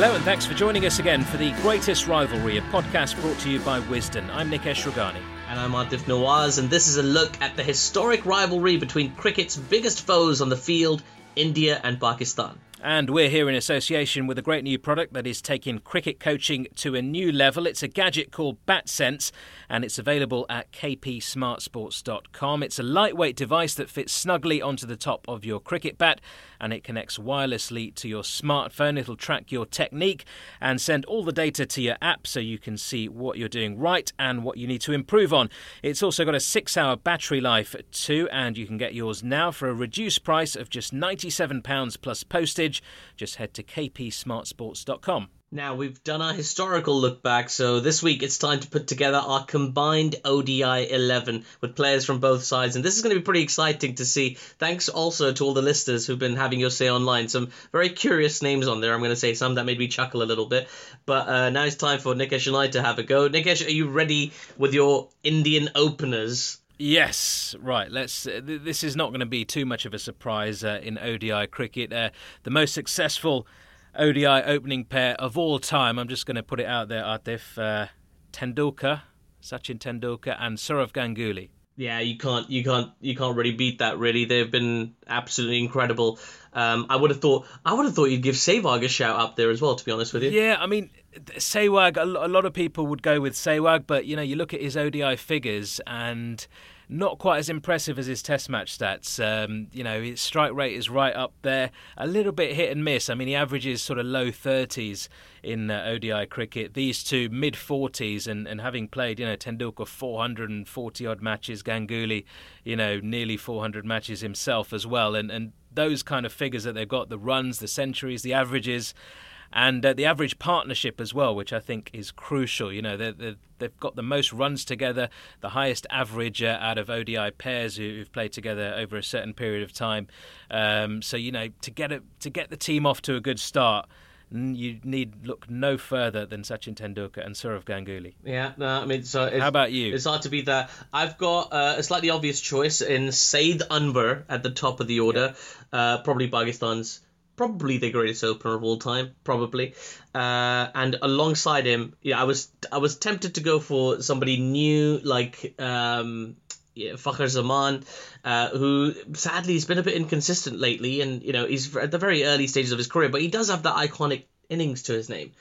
[0.00, 3.50] Hello, and thanks for joining us again for the greatest rivalry, a podcast brought to
[3.50, 4.26] you by Wisden.
[4.30, 5.20] I'm Nikesh Rughani.
[5.46, 9.58] And I'm Aatif Nawaz, and this is a look at the historic rivalry between cricket's
[9.58, 11.02] biggest foes on the field,
[11.36, 12.58] India and Pakistan.
[12.82, 16.66] And we're here in association with a great new product that is taking cricket coaching
[16.76, 17.66] to a new level.
[17.66, 19.32] It's a gadget called BatSense,
[19.68, 22.62] and it's available at kpsmartsports.com.
[22.62, 26.22] It's a lightweight device that fits snugly onto the top of your cricket bat,
[26.60, 28.98] and it connects wirelessly to your smartphone.
[28.98, 30.24] It'll track your technique
[30.60, 33.78] and send all the data to your app so you can see what you're doing
[33.78, 35.50] right and what you need to improve on.
[35.82, 39.50] It's also got a six hour battery life too, and you can get yours now
[39.50, 42.82] for a reduced price of just £97 plus postage.
[43.16, 45.28] Just head to kpsmartsports.com.
[45.52, 49.18] Now, we've done our historical look back, so this week it's time to put together
[49.18, 52.76] our combined ODI 11 with players from both sides.
[52.76, 54.34] And this is going to be pretty exciting to see.
[54.60, 57.26] Thanks also to all the listeners who've been having your say online.
[57.26, 60.22] Some very curious names on there, I'm going to say, some that made me chuckle
[60.22, 60.68] a little bit.
[61.04, 63.28] But uh, now it's time for Nikesh and I to have a go.
[63.28, 66.58] Nikesh, are you ready with your Indian openers?
[66.78, 67.90] Yes, right.
[67.90, 68.24] Let's.
[68.24, 70.96] Uh, th- this is not going to be too much of a surprise uh, in
[70.96, 71.92] ODI cricket.
[71.92, 72.10] Uh,
[72.44, 73.48] the most successful
[73.98, 75.98] ODI opening pair of all time.
[75.98, 77.58] I'm just going to put it out there, Aatif.
[77.58, 77.88] Uh,
[78.32, 79.02] Tendulkar,
[79.42, 81.50] Sachin Tendulkar, and Sourav Ganguly.
[81.76, 83.98] Yeah, you can't, you can't, you can't really beat that.
[83.98, 86.18] Really, they've been absolutely incredible.
[86.52, 89.36] Um, I would have thought, I would have thought you'd give Sehwag a shout up
[89.36, 89.76] there as well.
[89.76, 90.30] To be honest with you.
[90.30, 90.90] Yeah, I mean,
[91.36, 91.96] Sehwag.
[91.96, 94.76] A lot of people would go with Sehwag, but you know, you look at his
[94.76, 96.46] ODI figures and
[96.90, 99.22] not quite as impressive as his Test match stats.
[99.24, 102.84] Um, you know, his strike rate is right up there, a little bit hit and
[102.84, 103.08] miss.
[103.08, 105.08] I mean, he averages sort of low 30s
[105.42, 106.74] in uh, ODI cricket.
[106.74, 112.24] These two mid 40s, and, and having played, you know, Tendulkar 440 odd matches, Ganguly,
[112.64, 116.74] you know, nearly 400 matches himself as well, and and those kind of figures that
[116.74, 118.92] they've got, the runs, the centuries, the averages
[119.52, 122.72] and uh, the average partnership as well, which I think is crucial.
[122.72, 125.08] You know, they have got the most runs together,
[125.40, 129.34] the highest average uh, out of ODI pairs who, have played together over a certain
[129.34, 130.06] period of time.
[130.50, 133.40] Um, so you know, to get it, to get the team off to a good
[133.40, 133.88] start.
[134.32, 138.14] You need look no further than Sachin Tendulkar and Sourav Ganguly.
[138.22, 139.92] Yeah, no, I mean, so how about you?
[139.92, 140.70] It's hard to beat that.
[140.92, 145.00] I've got uh, a slightly obvious choice in Saeed Anwar at the top of the
[145.00, 145.34] order,
[145.72, 145.78] yeah.
[145.80, 147.00] uh, probably Pakistan's
[147.40, 149.72] probably the greatest opener of all time, probably.
[150.14, 154.98] Uh, and alongside him, yeah, I was I was tempted to go for somebody new
[154.98, 156.36] like um,
[156.74, 157.84] yeah, Zaman,
[158.26, 161.96] uh, who sadly has been a bit inconsistent lately, and you know he's at the
[161.96, 165.08] very early stages of his career, but he does have that iconic innings to his
[165.08, 165.32] name.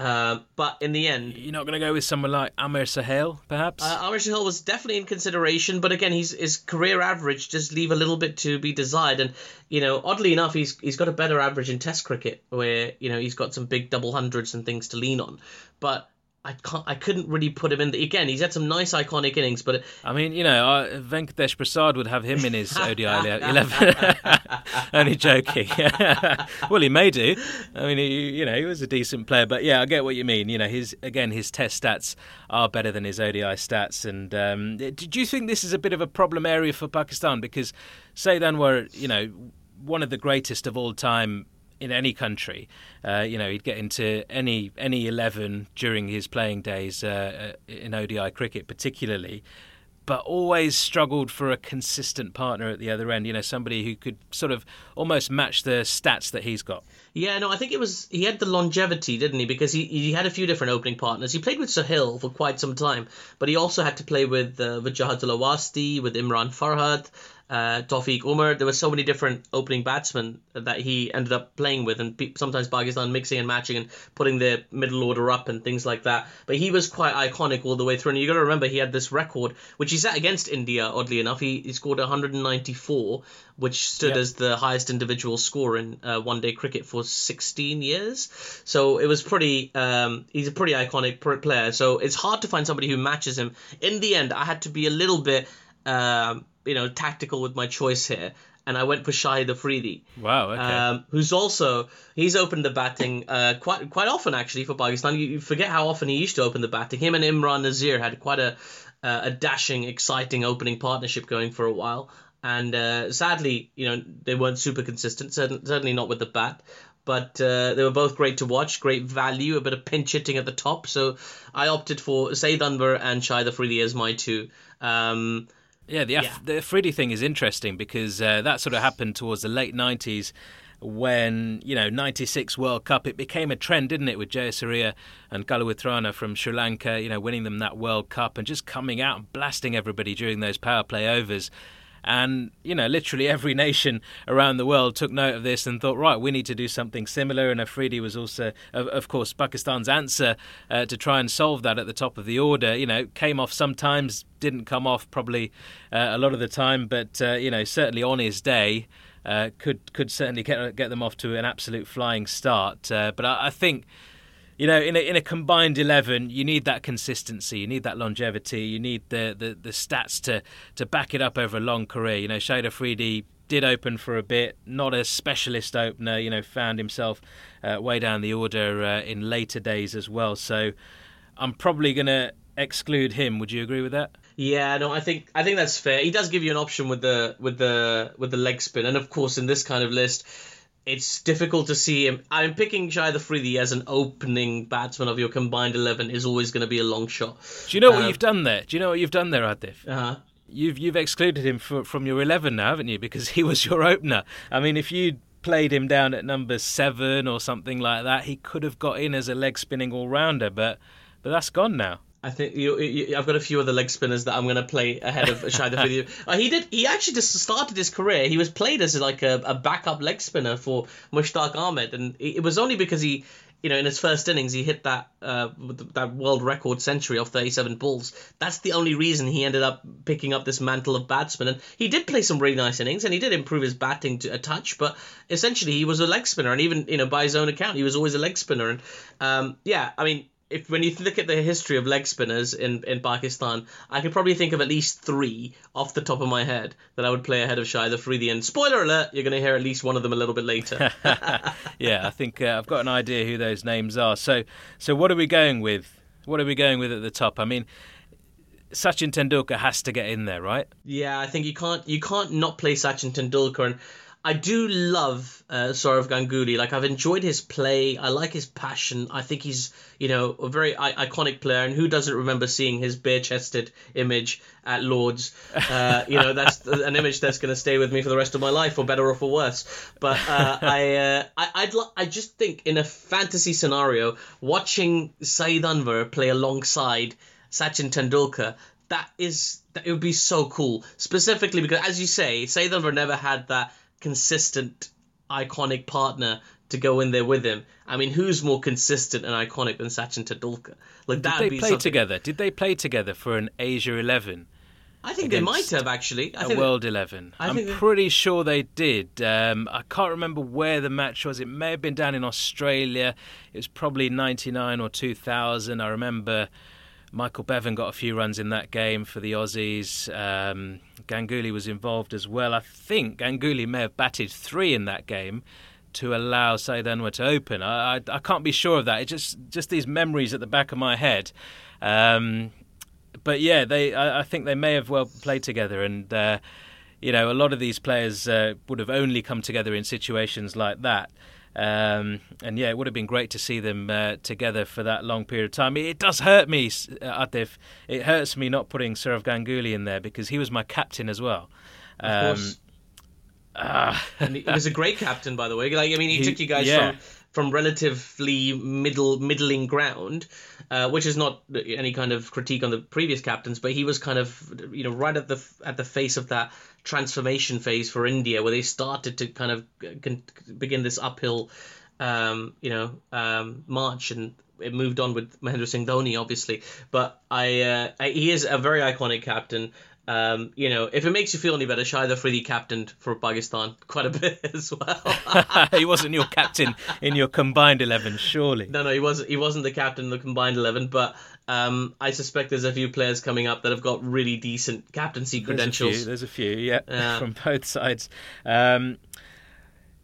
[0.00, 3.38] Uh, but in the end, you're not going to go with someone like Aamer Sohail,
[3.48, 3.84] perhaps.
[3.84, 7.92] Uh, Aamer Sohail was definitely in consideration, but again, he's, his career average does leave
[7.92, 9.20] a little bit to be desired.
[9.20, 9.34] And
[9.68, 13.10] you know, oddly enough, he's he's got a better average in Test cricket, where you
[13.10, 15.38] know he's got some big double hundreds and things to lean on.
[15.80, 16.09] But
[16.42, 16.84] I can't.
[16.86, 17.90] I couldn't really put him in.
[17.90, 21.54] The, again, he's had some nice iconic innings, but I mean, you know, uh, Venkatesh
[21.54, 23.94] Prasad would have him in his ODI eleven.
[24.94, 25.68] Only joking.
[26.70, 27.36] well, he may do.
[27.74, 30.16] I mean, he, you know, he was a decent player, but yeah, I get what
[30.16, 30.48] you mean.
[30.48, 32.16] You know, his again, his Test stats
[32.48, 34.06] are better than his ODI stats.
[34.06, 37.40] And um, do you think this is a bit of a problem area for Pakistan
[37.40, 37.74] because
[38.14, 39.30] Saeed Anwar, you know,
[39.84, 41.44] one of the greatest of all time
[41.80, 42.68] in any country.
[43.02, 47.72] Uh, you know, he'd get into any any eleven during his playing days uh, uh
[47.72, 49.42] in ODI cricket, particularly.
[50.06, 53.26] But always struggled for a consistent partner at the other end.
[53.26, 54.66] You know, somebody who could sort of
[54.96, 56.82] almost match the stats that he's got.
[57.12, 59.46] Yeah, no, I think it was he had the longevity, didn't he?
[59.46, 61.32] Because he, he had a few different opening partners.
[61.32, 63.08] He played with Sohail for quite some time,
[63.38, 67.08] but he also had to play with uh, with Wasti, with Imran Farhat,
[67.50, 68.54] uh, Taufeeq Umar.
[68.54, 72.68] There were so many different opening batsmen that he ended up playing with, and sometimes
[72.68, 76.28] Pakistan mixing and matching and putting their middle order up and things like that.
[76.46, 78.10] But he was quite iconic all the way through.
[78.10, 81.20] And you got to remember, he had this record, which he set against India, oddly
[81.20, 81.40] enough.
[81.40, 83.22] He, he scored 194
[83.60, 84.16] which stood Yep.
[84.16, 88.30] as the highest individual score in uh, one day cricket for 16 years.
[88.64, 89.70] So it was pretty.
[89.74, 91.70] Um, he's a pretty iconic player.
[91.72, 93.52] So it's hard to find somebody who matches him.
[93.82, 95.46] In the end, I had to be a little bit,
[95.86, 98.32] um, you know, tactical with my choice here,
[98.66, 100.50] and I went for Shahid Afridi Wow.
[100.50, 100.62] Okay.
[100.62, 105.14] um, who's also he's opened the batting uh, quite quite often actually for Pakistan.
[105.14, 107.00] You, you forget how often he used to open the batting.
[107.00, 108.56] Him and Imran Nazir had quite a
[109.02, 112.10] uh, a dashing, exciting opening partnership going for a while.
[112.42, 115.34] And uh, sadly, you know, they weren't super consistent.
[115.34, 116.62] Certainly, not with the bat.
[117.04, 120.36] But uh, they were both great to watch, great value, a bit of pinch hitting
[120.36, 120.86] at the top.
[120.86, 121.16] So
[121.54, 124.50] I opted for Saeed Anwar and Shahid Afridi as my two.
[124.80, 125.48] Um,
[125.90, 129.42] Yeah, the Af- the Afridi thing is interesting because uh, that sort of happened towards
[129.42, 130.32] the late '90s
[130.80, 133.06] when you know '96 World Cup.
[133.06, 134.94] It became a trend, didn't it, with Jayasuriya
[135.30, 139.00] and Kaluwitharana from Sri Lanka, you know, winning them that World Cup and just coming
[139.00, 141.50] out and blasting everybody during those power play overs.
[142.04, 145.96] And you know, literally every nation around the world took note of this and thought,
[145.96, 147.50] right, we need to do something similar.
[147.50, 150.36] And Afridi was also, of, of course, Pakistan's answer
[150.70, 152.76] uh, to try and solve that at the top of the order.
[152.76, 155.52] You know, came off sometimes, didn't come off probably
[155.92, 158.86] uh, a lot of the time, but uh, you know, certainly on his day.
[159.22, 163.26] Uh, could could certainly get get them off to an absolute flying start, uh, but
[163.26, 163.84] I, I think
[164.60, 167.96] you know, in a, in a combined eleven, you need that consistency, you need that
[167.96, 170.42] longevity, you need the, the, the stats to,
[170.74, 172.16] to back it up over a long career.
[172.18, 176.18] You know, Shahid Afridi did open for a bit, not a specialist opener.
[176.18, 177.22] You know, found himself
[177.64, 180.36] uh, way down the order uh, in later days as well.
[180.36, 180.72] So,
[181.38, 183.38] I'm probably going to exclude him.
[183.38, 184.10] Would you agree with that?
[184.36, 186.00] Yeah, no, I think I think that's fair.
[186.00, 188.98] He does give you an option with the with the with the leg spin, and
[188.98, 190.26] of course in this kind of list,
[190.86, 192.22] it's difficult to see him.
[192.30, 196.62] I'm picking Shahid Afridi as an opening batsman of your combined eleven is always going
[196.62, 197.38] to be a long shot.
[197.68, 198.64] Do you know what Um, you've done there?
[198.66, 199.86] Do you know what you've done there, Aatif?
[199.86, 200.16] Uh-huh.
[200.48, 202.98] You've you've excluded him for, from your eleven now, haven't you?
[202.98, 204.24] Because he was your opener.
[204.50, 208.36] I mean, if you'd played him down at number seven or something like that, he
[208.36, 210.50] could have got in as a leg spinning all rounder.
[210.50, 210.78] But
[211.22, 212.00] but that's gone now.
[212.22, 214.62] I think you, you, I've got a few other leg spinners that I'm going to
[214.62, 216.06] play ahead of Shahid Afridi.
[216.26, 216.66] Uh, he did.
[216.70, 218.28] He actually just started his career.
[218.28, 222.36] He was played as like a, a backup leg spinner for Mushtaq Ahmed, and it
[222.36, 223.24] it was only because he,
[223.62, 225.48] you know, in his first innings he hit that uh,
[225.94, 228.12] that world record century of 37 balls.
[228.38, 231.48] That's the only reason he ended up picking up this mantle of batsman.
[231.48, 234.28] And he did play some really nice innings, and he did improve his batting to
[234.28, 234.78] a touch.
[234.78, 234.96] But
[235.30, 237.82] essentially, he was a leg spinner, and even you know by his own account, he
[237.82, 238.68] was always a leg spinner.
[238.68, 238.80] And
[239.20, 242.82] um, yeah, I mean if when you look at the history of leg spinners in,
[242.84, 246.44] in Pakistan, I could probably think of at least three off the top of my
[246.44, 248.30] head that I would play ahead of Shahid Afridi.
[248.30, 250.44] And spoiler alert, you're going to hear at least one of them a little bit
[250.44, 250.90] later.
[251.78, 254.16] yeah, I think uh, I've got an idea who those names are.
[254.16, 254.42] So
[254.78, 255.86] so what are we going with?
[256.24, 257.38] What are we going with at the top?
[257.38, 257.64] I mean,
[258.72, 260.66] Sachin Tendulkar has to get in there, right?
[260.84, 263.66] yeah, I think you can't you can't not play Sachin Tendulkar.
[263.66, 263.78] And
[264.22, 266.58] I do love uh, Sourav Ganguly.
[266.58, 267.96] Like I've enjoyed his play.
[267.96, 269.08] I like his passion.
[269.10, 271.64] I think he's you know a very I- iconic player.
[271.64, 275.34] And who doesn't remember seeing his bare-chested image at Lords?
[275.54, 278.34] Uh, you know that's an image that's going to stay with me for the rest
[278.34, 279.64] of my life, for better or for worse.
[280.00, 285.14] But uh, I, uh, I I'd li- I just think in a fantasy scenario, watching
[285.22, 287.14] Saeed Anwar play alongside
[287.50, 288.56] Sachin Tendulkar,
[288.90, 290.84] that is that it would be so cool.
[290.98, 294.90] Specifically because, as you say, Saeed Anwar never had that consistent,
[295.30, 297.64] iconic partner to go in there with him.
[297.86, 300.74] I mean, who's more consistent and iconic than Sachin Tendulkar?
[301.06, 301.82] Like Did that they would be play something.
[301.82, 302.18] together?
[302.18, 304.46] Did they play together for an Asia 11?
[305.02, 306.36] I think they might have actually.
[306.36, 307.34] I a World 11.
[307.40, 309.22] I I'm think they- pretty sure they did.
[309.22, 311.40] Um, I can't remember where the match was.
[311.40, 313.14] It may have been down in Australia.
[313.54, 315.80] It was probably 99 or 2000.
[315.80, 316.48] I remember
[317.12, 320.08] Michael Bevan got a few runs in that game for the Aussies.
[320.14, 322.54] Um, Ganguly was involved as well.
[322.54, 325.42] I think Ganguly may have batted three in that game
[325.94, 327.62] to allow Saeed Anwar to open.
[327.62, 329.02] I, I, I can't be sure of that.
[329.02, 331.32] It's just, just these memories at the back of my head.
[331.82, 332.52] Um,
[333.24, 336.38] but yeah, they I, I think they may have well played together, and uh,
[337.00, 340.56] you know a lot of these players uh, would have only come together in situations
[340.56, 341.10] like that.
[341.56, 345.04] Um, and yeah, it would have been great to see them uh, together for that
[345.04, 345.76] long period of time.
[345.76, 347.58] It, does hurt me, uh, Aatif.
[347.88, 351.20] It hurts me not putting Sourav Ganguly in there because he was my captain as
[351.20, 351.50] well.
[351.98, 352.60] Um, Of course.
[354.20, 355.70] and he he was a great captain, by the way.
[355.70, 356.92] Like I mean, he, He- took you guys yeah.
[356.92, 357.00] from
[357.32, 360.26] from relatively middle middling ground,
[360.70, 363.98] uh, which is not any kind of critique on the previous captains, but he was
[363.98, 366.52] kind of you know right at the at the face of that
[366.84, 369.64] transformation phase for India, where they started to kind of
[370.02, 370.22] con-
[370.58, 371.50] begin this uphill,
[371.98, 374.34] um, you know, um, march and.
[374.62, 378.58] It moved on with Mahendra Singh Dhoni, obviously, but I, uh, I he is a
[378.58, 379.72] very iconic captain.
[380.08, 383.76] Um, you know, if it makes you feel any better, Shahid Afridi captained for Pakistan
[383.86, 385.68] quite a bit as well.
[385.72, 388.66] he wasn't your captain in your combined eleven, surely.
[388.66, 389.28] No, no, he wasn't.
[389.28, 391.14] He wasn't the captain in the combined eleven, but
[391.46, 395.42] um, I suspect there's a few players coming up that have got really decent captaincy
[395.42, 396.06] credentials.
[396.06, 398.08] There's a few, there's a few yeah, from both sides.
[398.44, 398.98] Um,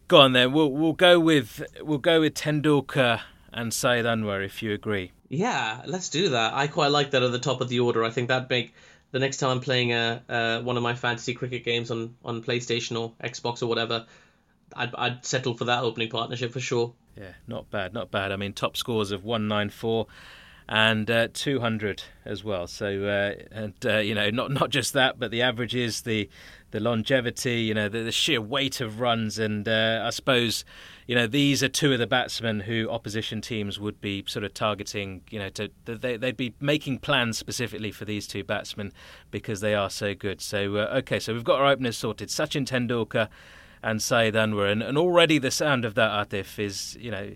[0.07, 0.53] go on then.
[0.53, 5.11] We'll we'll go with we'll go with Tendulkar and Saeed Anwar if you agree.
[5.29, 6.53] Yeah, let's do that.
[6.53, 8.03] I quite like that at the top of the order.
[8.03, 8.73] I think that make
[9.11, 12.43] the next time I'm playing a, uh, one of my fantasy cricket games on, on
[12.43, 14.05] PlayStation or Xbox or whatever,
[14.75, 16.93] I'd, I'd settle for that opening partnership for sure.
[17.15, 18.31] Yeah, not bad, not bad.
[18.31, 20.07] I mean, top scores of 194
[20.69, 22.67] and uh, 200 as well.
[22.67, 26.29] So, uh, and uh, you know, not not just that, but the averages, the
[26.71, 30.65] the longevity, you know, the, the sheer weight of runs, and uh, I suppose,
[31.07, 34.53] you know, these are two of the batsmen who opposition teams would be sort of
[34.53, 35.21] targeting.
[35.29, 38.91] You know, to they, they'd be making plans specifically for these two batsmen
[39.31, 40.41] because they are so good.
[40.41, 43.29] So, uh, okay, so we've got our openers sorted: Sachin Tendulkar
[43.81, 47.35] and Saeed Anwar, and, and already the sound of that Aatif is, you know,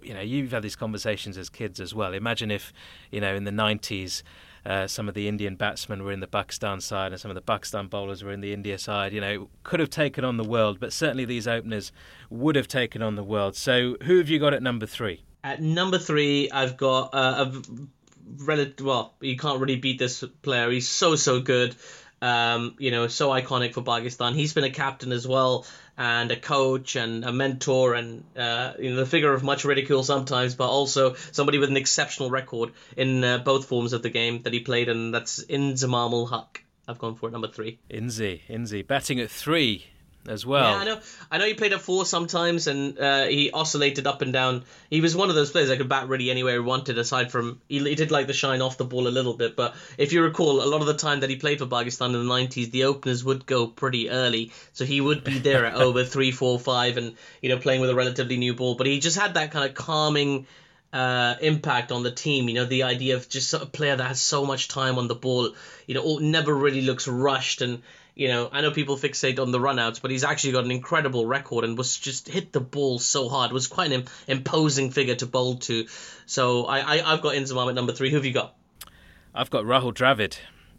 [0.00, 2.14] you know, you've had these conversations as kids as well.
[2.14, 2.72] Imagine if,
[3.10, 4.22] you know, in the '90s.
[4.64, 7.42] Uh, some of the Indian batsmen were in the Pakistan side, and some of the
[7.42, 9.12] Pakistan bowlers were in the India side.
[9.12, 11.92] You know, could have taken on the world, but certainly these openers
[12.30, 13.56] would have taken on the world.
[13.56, 15.24] So, who have you got at number three?
[15.44, 17.62] At number three, I've got uh, a
[18.44, 18.86] relative.
[18.86, 20.70] Well, you can't really beat this player.
[20.70, 21.74] He's so so good
[22.22, 24.34] um, you know, so iconic for Pakistan.
[24.34, 25.66] He's been a captain as well,
[25.98, 30.04] and a coach and a mentor, and uh, you know, the figure of much ridicule
[30.04, 34.42] sometimes, but also somebody with an exceptional record in uh, both forms of the game
[34.42, 36.64] that he played, and that's Inzamam ul Haq.
[36.88, 37.78] I've gone for number three.
[37.90, 39.86] Inzi, Inzi, batting at three
[40.28, 40.70] as well.
[40.70, 41.00] Yeah, I know.
[41.30, 44.64] I know he played at four sometimes, and uh, he oscillated up and down.
[44.88, 46.98] He was one of those players that could bat really anywhere he wanted.
[46.98, 49.74] Aside from he, he, did like the shine off the ball a little bit, but
[49.98, 52.34] if you recall, a lot of the time that he played for Pakistan in the
[52.34, 56.30] nineties, the openers would go pretty early, so he would be there at over three,
[56.30, 58.76] four, five, and you know playing with a relatively new ball.
[58.76, 60.46] But he just had that kind of calming.
[60.94, 62.50] Uh, impact on the team.
[62.50, 65.14] You know, the idea of just a player that has so much time on the
[65.14, 65.54] ball,
[65.86, 67.82] you know, never really looks rushed and
[68.14, 71.24] you know, I know people fixate on the runouts, but he's actually got an incredible
[71.26, 73.52] record and was just hit the ball so hard.
[73.52, 75.86] Was quite an imposing figure to bowl to.
[76.26, 78.10] So I, I have got Inzamam at number three.
[78.10, 78.54] Who have you got?
[79.34, 80.36] I've got Rahul Dravid,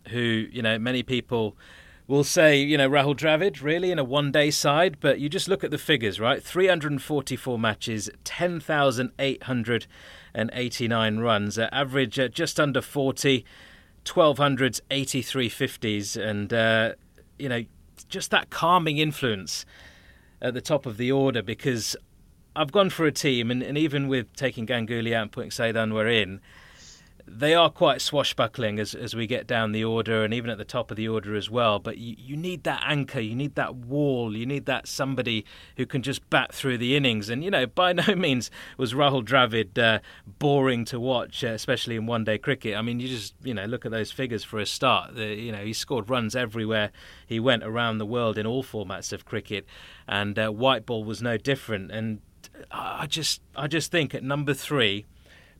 [0.10, 1.58] who you know many people
[2.06, 5.64] will say you know Rahul Dravid really in a one-day side, but you just look
[5.64, 6.44] at the figures, right?
[6.44, 13.44] 344 matches, 10,889 runs, uh, average uh, just under 40.
[14.06, 16.92] 1200s, 83 50s, and uh,
[17.44, 17.66] you know,
[18.08, 19.66] just that calming influence
[20.42, 21.94] at the top of the order because
[22.56, 25.76] I've gone for a team, and, and even with taking Ganguly out and putting Saeed
[25.76, 26.40] Anwar in,
[27.26, 30.66] they are quite swashbuckling as as we get down the order and even at the
[30.66, 31.80] top of the order as well.
[31.80, 35.46] But you, you need that anchor, you need that wall, you need that somebody
[35.78, 37.30] who can just bat through the innings.
[37.30, 40.00] And you know, by no means was Rahul Dravid uh,
[40.40, 42.76] boring to watch, uh, especially in one day cricket.
[42.76, 45.16] I mean, you just you know look at those figures for a start.
[45.16, 46.92] The, you know, he scored runs everywhere
[47.26, 49.66] he went around the world in all formats of cricket,
[50.08, 51.92] and uh, white ball was no different.
[51.92, 52.20] And
[52.70, 55.06] I just I just think at number three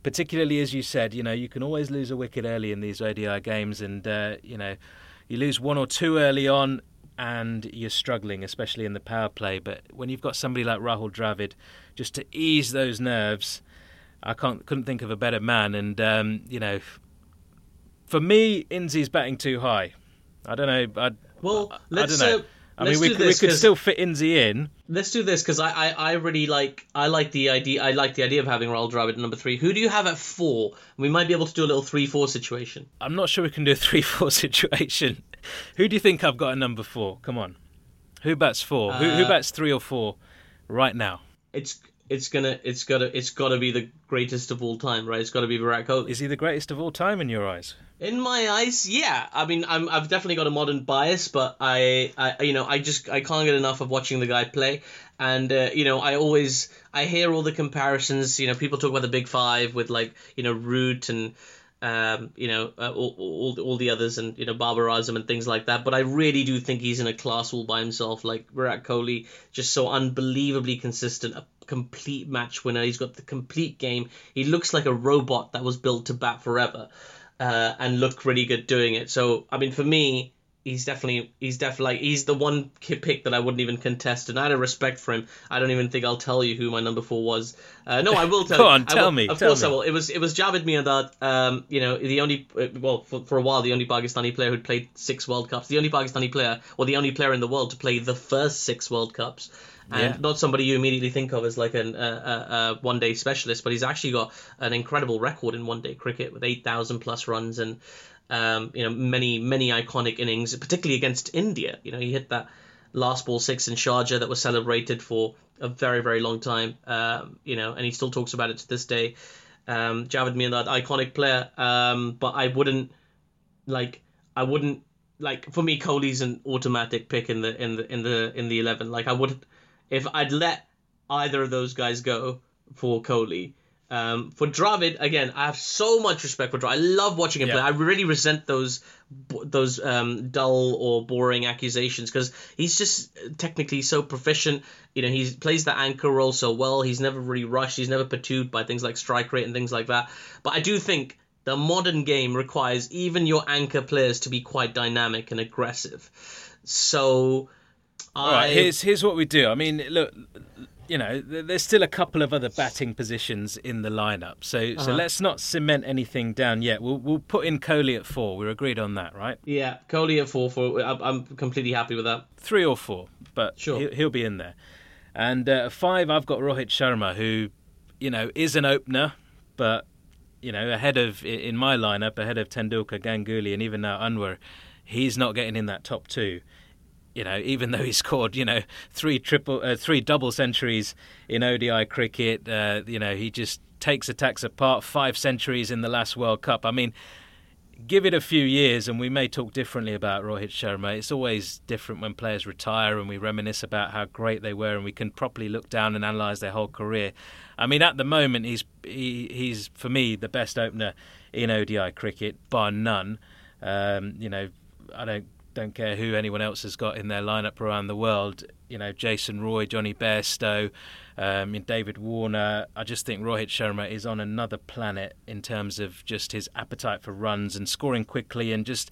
[0.04, 3.00] particularly as you said, you know, you can always lose a wicket early in these
[3.00, 4.76] ODI games, and uh, you know,
[5.26, 6.80] you lose one or two early on,
[7.18, 9.58] and you're struggling, especially in the power play.
[9.58, 11.54] But when you've got somebody like Rahul Dravid,
[11.96, 13.62] just to ease those nerves,
[14.22, 15.74] I can't couldn't think of a better man.
[15.74, 16.80] And um, you know,
[18.06, 19.94] for me, Inzi's batting too high.
[20.46, 21.02] I don't know.
[21.02, 22.20] I, well, I, let's.
[22.20, 22.44] I don't know.
[22.44, 24.68] Uh, I mean, we, we could still fit Inzi in.
[24.88, 28.14] Let's do this because I, I, I really like I like the idea I like
[28.14, 29.56] the idea of having Rahul Dravid at number three.
[29.56, 30.72] Who do you have at four?
[30.96, 32.86] We might be able to do a little three four situation.
[33.00, 35.22] I'm not sure we can do a three four situation.
[35.76, 37.18] Who do you think I've got at number four?
[37.22, 37.56] Come on,
[38.22, 38.92] who bats four?
[38.92, 40.16] Uh, who, who uh, bats three or four
[40.66, 41.20] right now?
[41.52, 41.78] It's
[42.08, 45.20] it's gonna it's gotta it's gotta be the greatest of all time, right?
[45.20, 46.10] It's gotta be Virat Kohli.
[46.10, 47.76] Is he the greatest of all time in your eyes?
[48.00, 49.28] In my eyes, yeah.
[49.32, 52.80] I mean, I'm I've definitely got a modern bias, but I, I you know I
[52.80, 54.82] just I can't get enough of watching the guy play,
[55.18, 58.40] and uh, you know I always I hear all the comparisons.
[58.40, 61.34] You know, people talk about the big five with like you know Root and
[61.82, 65.26] um, you know, uh, all, all, all the others and, you know, Babar Azam and
[65.28, 65.84] things like that.
[65.84, 68.24] But I really do think he's in a class all by himself.
[68.24, 72.82] Like Virat Kohli, just so unbelievably consistent, a complete match winner.
[72.82, 74.08] He's got the complete game.
[74.34, 76.88] He looks like a robot that was built to bat forever
[77.40, 79.10] uh, and look really good doing it.
[79.10, 80.32] So, I mean, for me,
[80.64, 84.38] he's definitely he's definitely like, he's the one pick that I wouldn't even contest, and
[84.38, 87.02] out of respect for him, I don't even think I'll tell you who my number
[87.02, 87.56] four was.
[87.86, 88.58] Uh, no, I will tell.
[88.58, 88.70] Go you.
[88.70, 89.28] on, tell will, me.
[89.28, 89.68] Of tell course, me.
[89.68, 89.82] I will.
[89.82, 91.10] It was it was Javed Miandad.
[91.22, 94.50] Um, you know, the only uh, well for, for a while the only Pakistani player
[94.50, 97.48] who'd played six World Cups, the only Pakistani player or the only player in the
[97.48, 99.50] world to play the first six World Cups.
[99.90, 100.16] And Yeah.
[100.20, 103.64] not somebody you immediately think of as like an uh, uh, uh, one day specialist,
[103.64, 107.28] but he's actually got an incredible record in one day cricket with eight thousand plus
[107.28, 107.80] runs and
[108.30, 111.78] um, you know many many iconic innings, particularly against India.
[111.82, 112.48] You know he hit that
[112.92, 116.76] last ball six in Sharjah that was celebrated for a very very long time.
[116.86, 119.14] Um, you know, and he still talks about it to this day.
[119.66, 122.90] Um, Javed Miandad, iconic player, um, but I wouldn't
[123.66, 124.00] like
[124.36, 124.82] I wouldn't
[125.18, 128.60] like for me Kohli's an automatic pick in the in the in the in the
[128.60, 128.90] eleven.
[128.90, 129.44] Like I would
[129.94, 130.66] if I'd let
[131.08, 132.40] either of those guys go
[132.74, 133.52] for Kohli.
[133.90, 136.72] Um, for Dravid, again, I have so much respect for Dravid.
[136.72, 137.54] I love watching him Yeah.
[137.54, 137.62] play.
[137.62, 138.80] I really resent those
[139.28, 144.62] those um, dull or boring accusations because he's just technically so proficient.
[144.94, 146.82] You know, he plays the anchor role so well.
[146.82, 147.76] He's never really rushed.
[147.76, 150.10] He's never perturbed by things like strike rate and things like that.
[150.42, 154.74] But I do think the modern game requires even your anchor players to be quite
[154.74, 156.10] dynamic and aggressive.
[156.64, 157.50] So,
[158.16, 159.48] All I right, here's here's what we do.
[159.48, 160.14] I mean, look,
[160.88, 164.92] you know, there's still a couple of other batting positions in the lineup, so so
[164.92, 166.80] let's not cement anything down yet.
[166.82, 168.36] We'll we'll put in Kohli at four.
[168.36, 169.38] We're agreed on that, right?
[169.44, 170.80] yeah, Kohli at four four.
[170.80, 172.26] I'm- completely happy with that.
[172.36, 173.78] Three or four, but Sure.
[173.80, 174.54] he'll, he'll be in there.
[175.14, 177.48] And uh, five, I've got Rohit Sharma, who,
[178.00, 179.14] you know, is an opener,
[179.56, 179.86] but
[180.42, 184.36] you know, ahead of in my lineup, ahead of Tendulkar, Ganguly, and even now Anwar,
[184.84, 186.40] he's not getting in that top two.
[187.14, 188.60] You know, even though he scored, you know,
[188.92, 190.94] three triple, uh, three double centuries
[191.28, 194.82] in ODI cricket, uh, you know, he just takes attacks apart.
[194.82, 196.66] Five centuries in the last World Cup.
[196.66, 196.92] I mean,
[197.86, 200.96] give it a few years and we may talk differently about Rohit Sharma.
[200.96, 204.84] It's always different when players retire and we reminisce about how great they were and
[204.84, 207.12] we can properly look down and analyse their whole career.
[207.58, 210.94] I mean, at the moment, he's he, he's for me the best opener
[211.32, 213.18] in ODI cricket, bar none.
[213.62, 214.48] Um, you know,
[214.94, 218.44] I don't don't care who anyone else has got in their lineup around the world.
[218.68, 220.70] You know, Jason Roy, Jonny Bairstow,
[221.16, 222.66] um, David Warner.
[222.74, 227.02] I just think Rohit Sharma is on another planet in terms of just his appetite
[227.02, 228.90] for runs and scoring quickly and just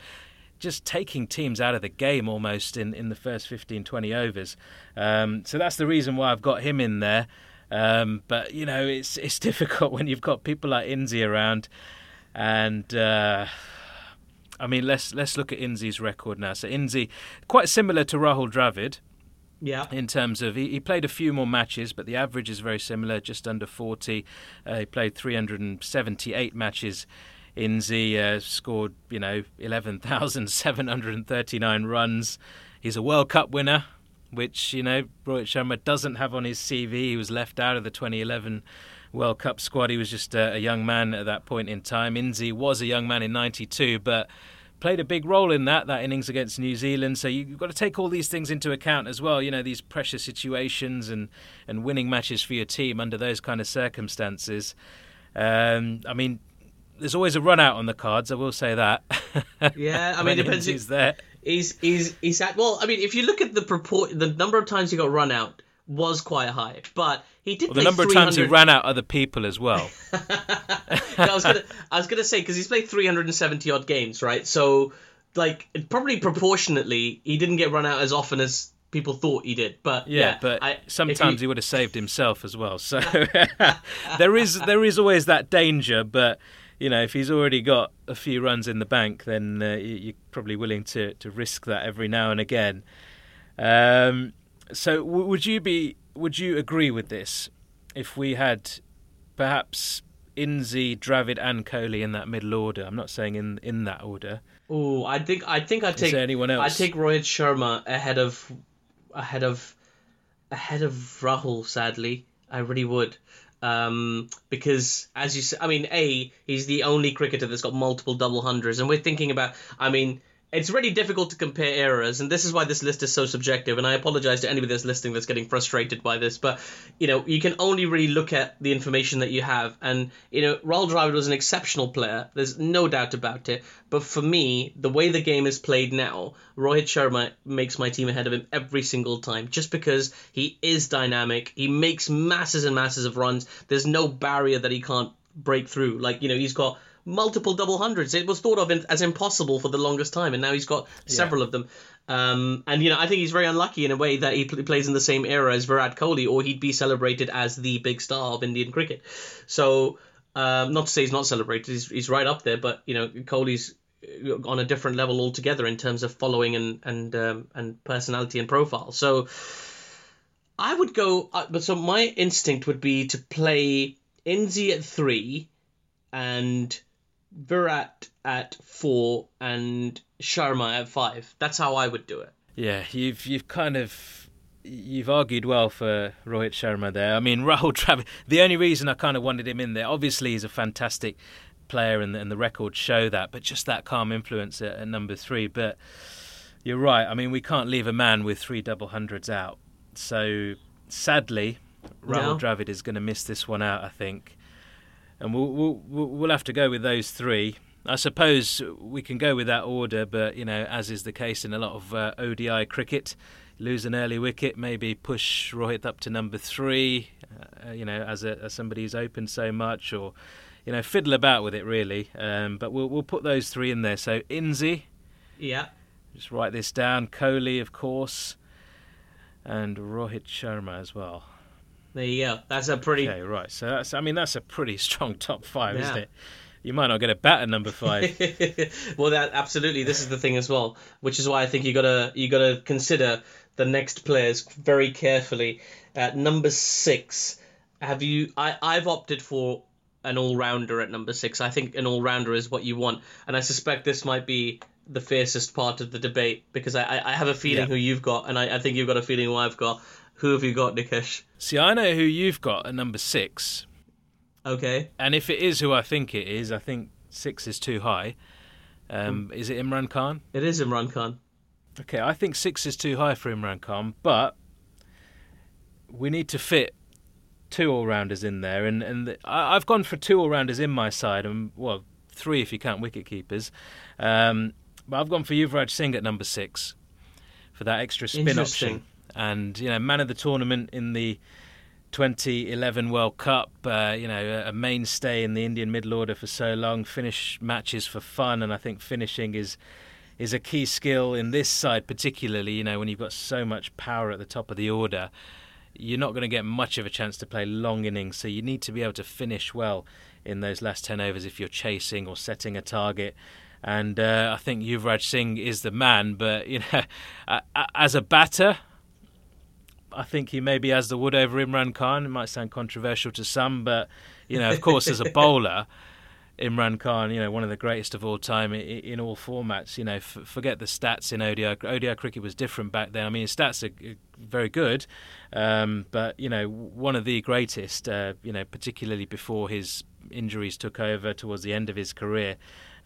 [0.58, 4.56] just taking teams out of the game almost in, in the first 15, 20 overs.
[4.96, 7.26] Um, so that's the reason why I've got him in there.
[7.72, 11.68] Um, but you know, it's it's difficult when you've got people like Inzi around,
[12.34, 13.46] and uh,
[14.62, 16.52] I mean, let's let's look at Inzi's record now.
[16.54, 17.08] So Inzi,
[17.48, 19.00] quite similar to Rahul Dravid
[19.60, 19.86] Yeah.
[19.90, 22.78] in terms of he, he played a few more matches, but the average is very
[22.78, 24.24] similar, just under 40.
[24.64, 27.06] Uh, he played 378 matches.
[27.56, 32.38] Inzi uh, scored, you know, 11,739 runs.
[32.80, 33.84] He's a World Cup winner,
[34.30, 36.92] which, you know, Rohit Sharma doesn't have on his CV.
[36.92, 38.62] He was left out of the 2011
[39.12, 39.90] World Cup squad.
[39.90, 42.14] He was just a, a young man at that point in time.
[42.14, 44.28] Inzi was a young man in 92, but
[44.80, 47.16] played a big role in that that innings against New Zealand.
[47.16, 49.40] So you've got to take all these things into account as well.
[49.40, 51.28] You know these pressure situations and
[51.68, 54.74] and winning matches for your team under those kind of circumstances.
[55.36, 56.40] Um, I mean,
[56.98, 58.32] there's always a run out on the cards.
[58.32, 59.02] I will say that.
[59.76, 60.66] Yeah, I mean, it depends.
[60.66, 61.14] Inzi's there.
[61.42, 62.78] He's he's he's at well.
[62.82, 65.30] I mean, if you look at the purport, the number of times he got run
[65.30, 67.68] out was quite high, but he did.
[67.70, 69.90] Well, the number of times he ran out other people as well.
[70.12, 74.46] I was gonna I was gonna say because he's played 370 odd games, right?
[74.46, 74.92] So
[75.34, 79.76] like probably proportionately, he didn't get run out as often as people thought he did.
[79.82, 82.78] But Yeah, yeah, but I- sometimes he would have saved himself as well.
[82.78, 83.00] So
[84.18, 86.38] there is there is always that danger, but
[86.78, 89.96] you know if he's already got a few runs in the bank, then uh, you-
[89.96, 92.82] you're probably willing to to risk that every now and again.
[93.58, 94.32] Um,
[94.72, 97.48] so w- would you be would you agree with this
[97.94, 98.70] if we had
[99.36, 100.02] perhaps
[100.36, 102.82] Inzi, Dravid, and Kohli in that middle order?
[102.82, 104.40] I'm not saying in in that order.
[104.70, 106.78] Oh, I think I think I take anyone I else?
[106.78, 108.50] take Rohit Sharma ahead of
[109.14, 109.74] ahead of
[110.50, 111.66] ahead of Rahul.
[111.66, 113.16] Sadly, I really would.
[113.60, 118.14] Um, because as you said, I mean, a he's the only cricketer that's got multiple
[118.14, 119.54] double hundreds, and we're thinking about.
[119.78, 120.20] I mean,
[120.52, 123.78] it's really difficult to compare eras, and this is why this list is so subjective.
[123.78, 126.60] And I apologize to anybody that's listening that's getting frustrated by this, but
[126.98, 129.74] you know, you can only really look at the information that you have.
[129.80, 132.28] And you know, Rahul Dravid was an exceptional player.
[132.34, 133.64] There's no doubt about it.
[133.88, 138.10] But for me, the way the game is played now, Rohit Sharma makes my team
[138.10, 141.52] ahead of him every single time, just because he is dynamic.
[141.56, 143.46] He makes masses and masses of runs.
[143.68, 145.98] There's no barrier that he can't break through.
[145.98, 148.14] Like you know, he's got multiple double hundreds.
[148.14, 150.88] It was thought of in, as impossible for the longest time, and now he's got
[151.06, 151.46] several yeah.
[151.46, 151.68] of them.
[152.08, 154.62] Um, and you know, I think he's very unlucky in a way that he pl-
[154.64, 158.00] plays in the same era as Virat Kohli, or he'd be celebrated as the big
[158.00, 159.02] star of Indian cricket.
[159.46, 159.98] So,
[160.34, 163.08] um, not to say he's not celebrated, he's, he's right up there, but you know,
[163.08, 167.84] Kohli's uh, on a different level altogether in terms of following and and um, and
[167.84, 168.92] personality and profile.
[168.92, 169.28] So,
[170.58, 175.48] I would go, uh, but so my instinct would be to play Inzi at three,
[176.12, 176.80] and
[177.36, 181.34] Virat at four and Sharma at five.
[181.38, 182.32] That's how I would do it.
[182.54, 184.28] Yeah, you've you've kind of
[184.64, 187.14] you've argued well for Rohit Sharma there.
[187.14, 188.06] I mean, Rahul Dravid.
[188.28, 191.16] The only reason I kind of wanted him in there, obviously, he's a fantastic
[191.68, 193.30] player, and, and the records show that.
[193.32, 195.46] But just that calm influence at, at number three.
[195.46, 195.78] But
[196.64, 197.06] you're right.
[197.06, 199.58] I mean, we can't leave a man with three double hundreds out.
[199.94, 200.54] So
[200.88, 201.58] sadly,
[202.06, 202.38] Rahul no.
[202.38, 203.82] Dravid is going to miss this one out.
[203.84, 204.36] I think
[205.22, 207.56] and we'll, we'll we'll have to go with those three.
[207.86, 211.44] I suppose we can go with that order, but you know, as is the case
[211.44, 213.16] in a lot of uh, ODI cricket,
[213.58, 217.10] lose an early wicket, maybe push Rohit up to number three.
[217.64, 220.12] Uh, you know, as a as somebody who's opened so much, or
[220.66, 222.10] you know, fiddle about with it really.
[222.18, 223.96] Um, but we'll we'll put those three in there.
[223.96, 224.82] So Inzi,
[225.38, 225.68] yeah,
[226.16, 227.06] just write this down.
[227.06, 228.34] Kohli, of course,
[229.44, 231.24] and Rohit Sharma as well.
[231.94, 232.38] There you go.
[232.48, 233.08] That's a pretty.
[233.08, 233.50] Okay, right.
[233.50, 233.94] So that's.
[233.94, 235.82] I mean, that's a pretty strong top five, yeah.
[235.82, 236.10] isn't it?
[236.62, 238.16] You might not get a bat at number five.
[238.96, 239.82] well, that absolutely.
[239.82, 242.62] This is the thing as well, which is why I think you gotta you gotta
[242.64, 243.22] consider
[243.56, 245.60] the next players very carefully.
[245.94, 247.38] At number six,
[247.80, 248.32] have you?
[248.36, 249.62] I I've opted for
[250.04, 251.40] an all rounder at number six.
[251.40, 254.60] I think an all rounder is what you want, and I suspect this might be
[254.88, 257.66] the fiercest part of the debate because I I have a feeling yeah.
[257.66, 259.82] who you've got, and I, I think you've got a feeling who I've got.
[260.22, 261.22] Who have you got, Nikesh?
[261.36, 263.66] See, I know who you've got at number six.
[264.46, 264.90] Okay.
[264.96, 268.14] And if it is who I think it is, I think six is too high.
[268.88, 269.34] Um, mm.
[269.34, 270.20] Is it Imran Khan?
[270.32, 271.18] It is Imran Khan.
[271.80, 274.36] Okay, I think six is too high for Imran Khan, but
[275.90, 276.72] we need to fit
[277.50, 280.60] two all rounders in there, and and the, I, have gone for two all rounders
[280.60, 283.50] in my side, and well, three if you count wicket keepers.
[283.98, 284.52] Um,
[284.86, 286.76] but I've gone for Yuvraj Singh at number six
[287.54, 291.18] for that extra spin option and you know man of the tournament in the
[291.92, 296.54] 2011 World Cup, uh, you know, a mainstay in the Indian middle order for so
[296.54, 296.84] long.
[296.84, 299.58] Finish matches for fun, and I think finishing is
[300.18, 302.52] is a key skill in this side, particularly.
[302.52, 305.10] You know, when you've got so much power at the top of the order,
[305.74, 308.16] you're not going to get much of a chance to play long innings.
[308.16, 309.84] So you need to be able to finish well
[310.24, 313.14] in those last ten overs if you're chasing or setting a target.
[313.62, 316.82] And uh, I think Yuvraj Singh is the man, but you know,
[317.74, 318.58] as a batter,
[319.94, 322.06] I think he maybe has the wood over Imran Khan.
[322.06, 323.88] It might sound controversial to some, but
[324.28, 325.66] you know, of course, as a bowler,
[326.38, 329.78] Imran Khan, you know, one of the greatest of all time in, in all formats.
[329.78, 331.56] You know, f- forget the stats in ODI.
[331.66, 333.06] ODI cricket was different back then.
[333.06, 334.86] I mean, his stats are very good,
[335.32, 337.88] um, but you know, one of the greatest.
[337.88, 342.36] Uh, you know, particularly before his injuries took over towards the end of his career,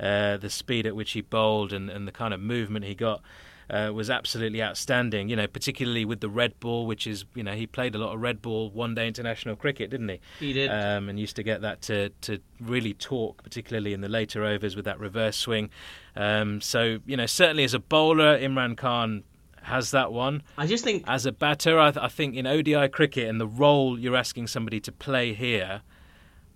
[0.01, 3.23] uh, the speed at which he bowled and, and the kind of movement he got
[3.71, 5.29] uh, was absolutely outstanding.
[5.29, 8.15] You know, particularly with the red ball, which is you know he played a lot
[8.15, 10.21] of red ball one day international cricket, didn't he?
[10.41, 14.09] He did, um, and used to get that to to really talk, particularly in the
[14.09, 15.71] later overs with that reverse swing.
[16.15, 19.25] Um, so you know, certainly as a bowler, Imran Khan
[19.67, 20.43] has that one.
[20.57, 23.49] I just think as a batter, I, th- I, think in ODI cricket and the
[23.49, 25.83] role you're asking somebody to play here,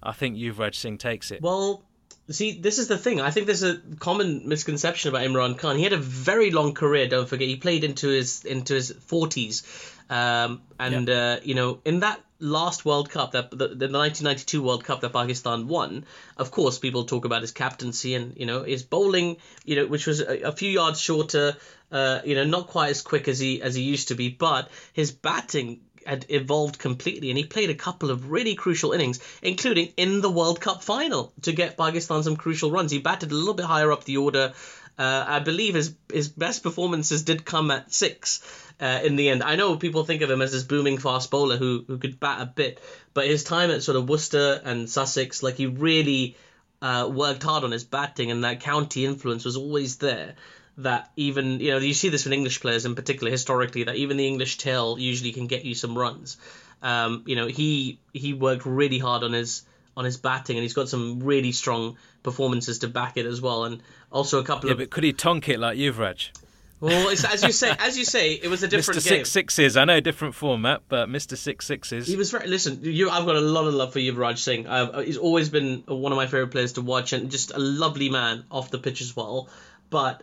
[0.01, 1.43] I think Yuvraj Singh takes it.
[1.43, 1.83] Well,
[2.31, 3.21] See, this is the thing.
[3.21, 5.77] I think there's a common misconception about Imran Khan.
[5.77, 7.09] He had a very long career.
[7.09, 9.65] Don't forget, he played into his into his forties,
[10.09, 14.85] um, and uh, you know, in that last World Cup, that the, the 1992 World
[14.85, 16.05] Cup that Pakistan won,
[16.37, 20.07] of course, people talk about his captaincy and you know his bowling, you know, which
[20.07, 21.57] was a, a few yards shorter,
[21.91, 24.71] uh, you know, not quite as quick as he as he used to be, but
[24.93, 29.93] his batting had evolved completely, and he played a couple of really crucial innings, including
[29.97, 32.91] in the World Cup final to get Pakistan some crucial runs.
[32.91, 34.53] He batted a little bit higher up the order.
[34.99, 38.43] Uh, I believe his his best performances did come at six
[38.81, 39.45] uh, in the end.
[39.45, 42.43] I know people think of him as this booming fast bowler who who could bat
[42.43, 42.81] a bit,
[43.15, 46.37] but his time at sort of Worcester and Sussex, like he really
[46.83, 50.35] uh, worked hard on his batting, and that county influence was always there
[50.83, 54.17] that even you know you see this in English players in particular historically that even
[54.17, 56.37] the English tail usually can get you some runs.
[56.83, 59.63] Um, you know he he worked really hard on his
[59.97, 63.65] on his batting and he's got some really strong performances to back it as well
[63.65, 66.31] and also a couple yeah, of but could he tonk it like you've Yuvraj?
[66.81, 69.09] Well, it's, as you say, as you say, it was a different Mr.
[69.09, 69.19] game.
[69.25, 69.77] Six Sixes.
[69.77, 71.37] I know different format, but Mr.
[71.37, 72.07] Six Sixes.
[72.07, 72.49] He was very.
[72.49, 73.11] Listen, you.
[73.11, 74.67] I've got a lot of love for Yuvraj Singh.
[74.67, 78.09] Uh, he's always been one of my favorite players to watch, and just a lovely
[78.09, 79.51] man off the pitch as well.
[79.91, 80.23] But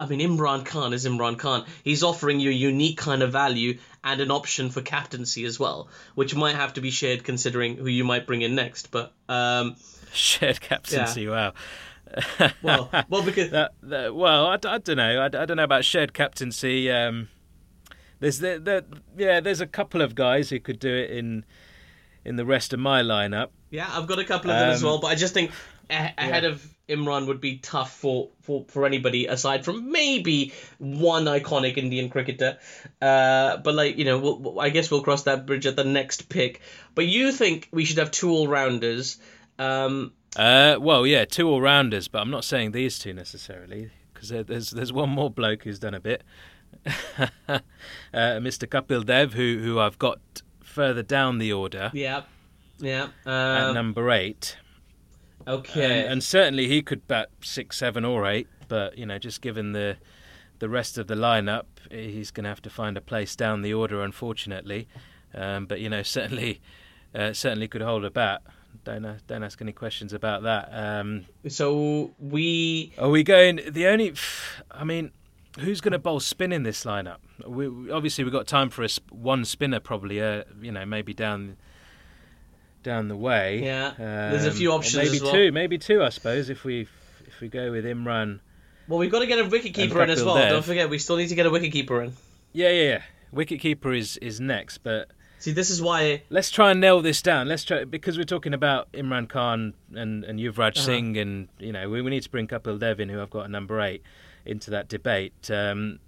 [0.00, 1.64] I mean, Imran Khan is Imran Khan.
[1.82, 5.88] He's offering you a unique kind of value and an option for captaincy as well,
[6.14, 8.90] which might have to be shared considering who you might bring in next.
[8.90, 9.76] But um,
[10.12, 11.26] shared captaincy.
[11.26, 11.54] Wow.
[12.62, 15.20] well, well, because that, that, well, I, I don't know.
[15.20, 16.90] I, I don't know about shared captaincy.
[16.90, 17.28] Um,
[18.20, 18.82] there's there, there,
[19.16, 21.44] yeah, there's a couple of guys who could do it in
[22.24, 23.48] in the rest of my lineup.
[23.70, 25.50] Yeah, I've got a couple of them as Um, well, but I just think
[25.90, 31.76] ahead of Imran would be tough for, for, for anybody aside from maybe one iconic
[31.76, 32.58] Indian cricketer.
[33.00, 36.28] Uh, but like you know, we'll, I guess we'll cross that bridge at the next
[36.28, 36.60] pick.
[36.94, 39.18] But you think we should have two all rounders?
[39.58, 44.30] Um, Uh, well, yeah, two all rounders, but I'm not saying these two necessarily because
[44.30, 46.22] there's there's one more bloke who's done a bit,
[46.86, 47.60] uh,
[48.12, 48.66] Mr.
[48.66, 50.20] Kapil Dev, who who I've got
[50.62, 52.22] further down the order yeah,
[52.78, 53.08] yeah.
[53.26, 54.56] at Um, number eight,
[55.48, 56.00] okay.
[56.02, 58.46] and, and certainly he could bat six, seven, or eight.
[58.68, 59.96] But you know, just given the
[60.58, 63.72] the rest of the lineup, he's going to have to find a place down the
[63.74, 64.88] order, unfortunately.
[65.34, 66.60] Um, but you know, certainly
[67.14, 68.42] uh, certainly could hold a bat.
[68.84, 70.68] Don't uh, don't ask any questions about that.
[70.72, 73.60] Um, so we Are we going?
[73.68, 74.14] The only,
[74.70, 75.12] I mean,
[75.58, 77.16] who's going to bowl spin in this lineup?
[77.46, 80.20] We, we- obviously we've got time for a sp- one spinner, probably.
[80.22, 81.56] Uh, you know, maybe down
[82.82, 83.62] down the way.
[83.64, 85.32] Yeah, there's a few options Maybe as well.
[85.32, 86.48] two, maybe two, I suppose.
[86.50, 86.86] If we
[87.26, 88.40] if we go with Imran,
[88.88, 90.36] well we've got to get a wicketkeeper in as well.
[90.36, 90.50] Dev.
[90.50, 92.12] Don't forget, we still need to get a wicketkeeper in.
[92.52, 93.02] yeah, yeah, yeah.
[93.32, 95.10] Wicket keeper is is next, but
[95.40, 97.46] See, this is why let's try and nail this down.
[97.46, 100.80] Let's try because we're talking about Imran Khan and and Yuvraj Uh-huh.
[100.86, 103.44] Singh, and you know we, we need to bring Kapil Dev in, who I've got
[103.44, 104.02] a number eight,
[104.46, 105.50] into that debate.
[105.50, 105.98] Um,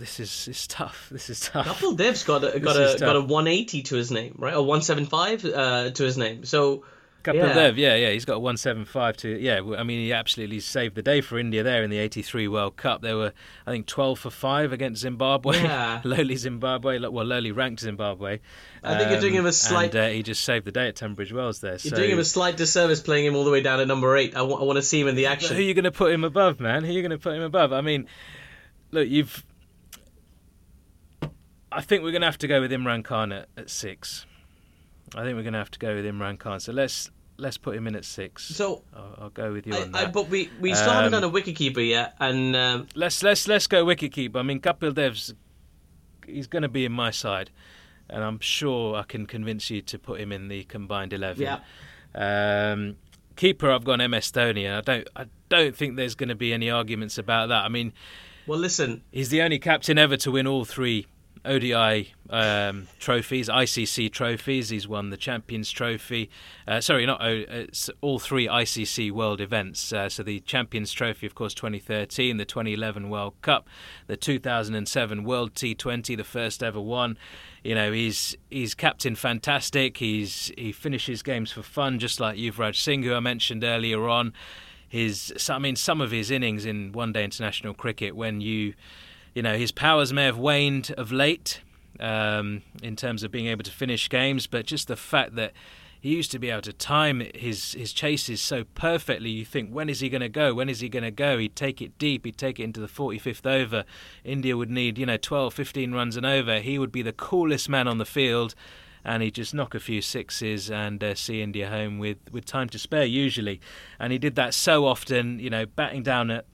[0.00, 1.08] this is it's tough.
[1.12, 1.66] This is tough.
[1.66, 4.54] Kapil Dev's got a, got a got a 180 to his name, right?
[4.54, 6.44] Or 175 uh, to his name.
[6.44, 6.84] So
[7.22, 7.52] Kapil yeah.
[7.52, 9.60] Dev, yeah, yeah, he's got a 175 to yeah.
[9.76, 13.02] I mean, he absolutely saved the day for India there in the '83 World Cup.
[13.02, 13.34] They were,
[13.66, 16.00] I think, 12 for five against Zimbabwe, Yeah.
[16.04, 18.38] lowly Zimbabwe, well, lowly ranked Zimbabwe.
[18.82, 20.96] I think you're doing him a slight- And uh, he just saved the day at
[20.96, 21.72] Tunbridge Wells there.
[21.72, 21.96] you're so.
[21.96, 24.34] doing him a slight disservice playing him all the way down at number eight.
[24.34, 25.56] I want to see him in the But action.
[25.56, 26.84] who are you going to put him above, man?
[26.84, 27.74] Who are you going to put him above?
[27.74, 28.06] I mean,
[28.92, 29.44] look, you've.
[31.72, 34.26] I think we're going to have to go with Imran Khan at, at six.
[35.14, 36.60] I think we're going to have to go with Imran Khan.
[36.60, 38.44] So let's let's put him in at six.
[38.44, 41.22] So I'll, I'll go with you I, on I, but we we still haven't Um,
[41.22, 44.36] done a wicketkeeper yet, and um, let's let's let's go wicketkeeper.
[44.36, 45.34] I mean, Kapil Dev's
[46.26, 47.50] he's going to be in my side,
[48.08, 51.42] and I'm sure I can convince you to put him in the combined eleven.
[51.42, 51.58] Yeah.
[52.14, 52.96] Um,
[53.36, 56.52] keeper, I've gone MS Dhoni, and I don't I don't think there's going to be
[56.52, 57.64] any arguments about that.
[57.64, 57.92] I mean,
[58.46, 61.06] well, listen, he's the only captain ever to win all three
[61.44, 64.68] ODI um, trophies, ICC trophies.
[64.68, 66.30] He's won the Champions Trophy.
[66.68, 69.92] Uh, sorry, not o, it's all three ICC World events.
[69.92, 73.68] Uh, so the Champions Trophy, of course, 2013, the 2011 World Cup,
[74.06, 77.16] the 2007 World T20, the first ever one.
[77.64, 79.96] You know, he's he's captain fantastic.
[79.96, 84.32] He's he finishes games for fun, just like Yuvraj Singh, who I mentioned earlier on.
[84.88, 88.74] His, I mean, some of his innings in one-day international cricket, when you
[89.34, 91.60] you know his powers may have waned of late
[91.98, 95.52] um, in terms of being able to finish games, but just the fact that
[96.00, 99.30] he used to be able to time his his chases so perfectly.
[99.30, 100.54] You think, when is he going to go?
[100.54, 101.38] When is he going to go?
[101.38, 102.24] He'd take it deep.
[102.24, 103.84] He'd take it into the 45th over.
[104.24, 106.60] India would need you know 12, 15 runs and over.
[106.60, 108.54] He would be the coolest man on the field.
[109.02, 112.68] And he'd just knock a few sixes and uh, see India home with, with time
[112.68, 113.58] to spare, usually.
[113.98, 116.44] And he did that so often, you know, batting down at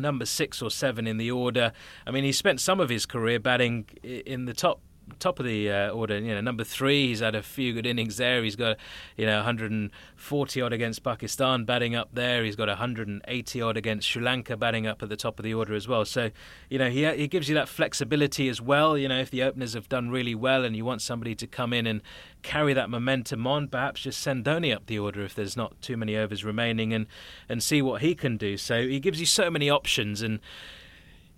[0.00, 1.72] number six or seven in the order.
[2.06, 4.80] I mean, he spent some of his career batting in the top
[5.18, 6.18] top of the uh, order.
[6.18, 7.08] You know, number three.
[7.08, 8.42] He's had a few good innings there.
[8.42, 8.76] He's got
[9.16, 12.44] you know 140 odd against Pakistan batting up there.
[12.44, 15.74] He's got 180 odd against Sri Lanka batting up at the top of the order
[15.74, 16.04] as well.
[16.04, 16.30] So
[16.68, 18.96] you know he he gives you that flexibility as well.
[18.96, 21.72] You know, if the openers have done really well and you want somebody to come
[21.72, 22.02] in and
[22.42, 25.96] carry that momentum on, perhaps just send Dhoni up the order if there's not too
[25.96, 27.06] many overs remaining and
[27.48, 28.56] and see what he can do.
[28.56, 30.40] So he gives you so many options and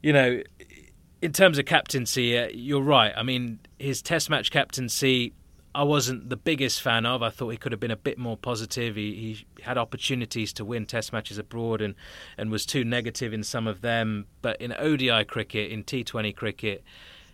[0.03, 0.43] you know,
[1.23, 3.13] in terms of captaincy, uh, you're right.
[3.17, 5.33] I mean, his Test match captaincy,
[5.73, 7.23] I wasn't the biggest fan of.
[7.23, 8.97] I thought he could have been a bit more positive.
[8.97, 11.95] He, he had opportunities to win Test matches abroad and,
[12.37, 14.27] and was too negative in some of them.
[14.43, 16.83] But in ODI cricket, in T20 cricket,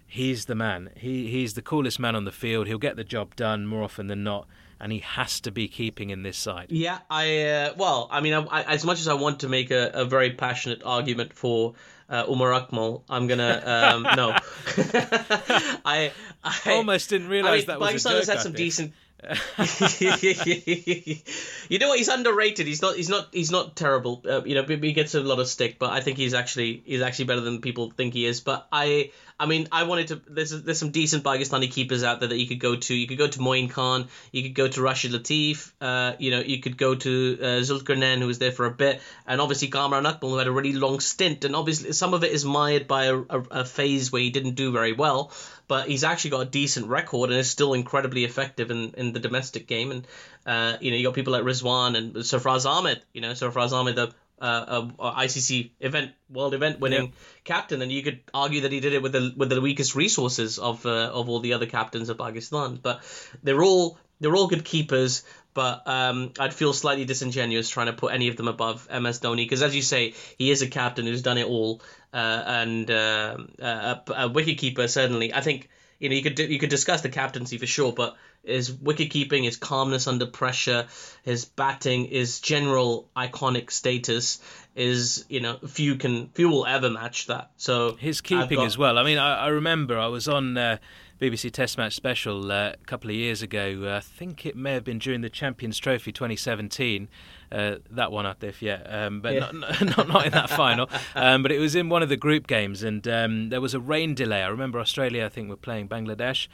[0.06, 0.90] he's the man.
[0.94, 2.66] He he's the coolest man on the field.
[2.66, 4.46] He'll get the job done more often than not,
[4.78, 6.66] and he has to be keeping in this side.
[6.70, 9.70] Yeah, I uh, well, I mean, I, I, as much as I want to make
[9.70, 11.74] a, a very passionate argument for
[12.08, 14.30] uh, Umar Akmal, I'm gonna um, no.
[15.84, 18.92] I, I almost didn't realize I mean, that was joke, has had some decent
[19.98, 21.98] you know what?
[21.98, 22.68] He's underrated.
[22.68, 22.94] He's not.
[22.94, 23.28] He's not.
[23.32, 24.22] He's not terrible.
[24.24, 27.02] Uh, you know, he gets a lot of stick, but I think he's actually he's
[27.02, 28.40] actually better than people think he is.
[28.40, 30.22] But I, I mean, I wanted to.
[30.28, 32.94] There's there's some decent Pakistani keepers out there that you could go to.
[32.94, 34.06] You could go to Moin Khan.
[34.30, 35.72] You could go to Rashid Latif.
[35.80, 39.00] Uh, you know, you could go to uh, Zulkarnain, who was there for a bit,
[39.26, 41.44] and obviously Kamran Akmal, who had a really long stint.
[41.44, 44.54] And obviously, some of it is mired by a, a, a phase where he didn't
[44.54, 45.32] do very well
[45.68, 49.20] but he's actually got a decent record and is still incredibly effective in, in the
[49.20, 49.90] domestic game.
[49.90, 50.06] And
[50.46, 53.02] uh, you know, you got people like Rizwan and Sarfraz Ahmed.
[53.12, 57.10] You know, Sarfraz Ahmed, the uh, uh, ICC event, world event winning yeah.
[57.44, 60.58] captain, and you could argue that he did it with the with the weakest resources
[60.58, 62.78] of uh, of all the other captains of Pakistan.
[62.82, 63.02] But
[63.42, 65.22] they're all they're all good keepers.
[65.54, 69.38] But um, I'd feel slightly disingenuous trying to put any of them above MS Dhoni
[69.38, 71.80] because, as you say, he is a captain who's done it all,
[72.12, 75.34] uh, and uh, a, a wicketkeeper certainly.
[75.34, 78.72] I think you know you could you could discuss the captaincy for sure, but his
[78.72, 80.86] wicket keeping, his calmness under pressure,
[81.22, 84.40] his batting, his general iconic status
[84.74, 87.50] is you know few can few will ever match that.
[87.56, 88.66] So his keeping got...
[88.66, 88.98] as well.
[88.98, 90.56] I mean, I, I remember I was on.
[90.56, 90.78] Uh,
[91.20, 93.82] BBC Test Match special uh, a couple of years ago.
[93.84, 97.08] Uh, I think it may have been during the Champions Trophy 2017.
[97.50, 99.50] Uh, that one up there, yeah, um, but yeah.
[99.52, 100.88] Not, not, not in that final.
[101.16, 103.80] Um, but it was in one of the group games, and um, there was a
[103.80, 104.42] rain delay.
[104.42, 106.46] I remember Australia, I think, were playing Bangladesh,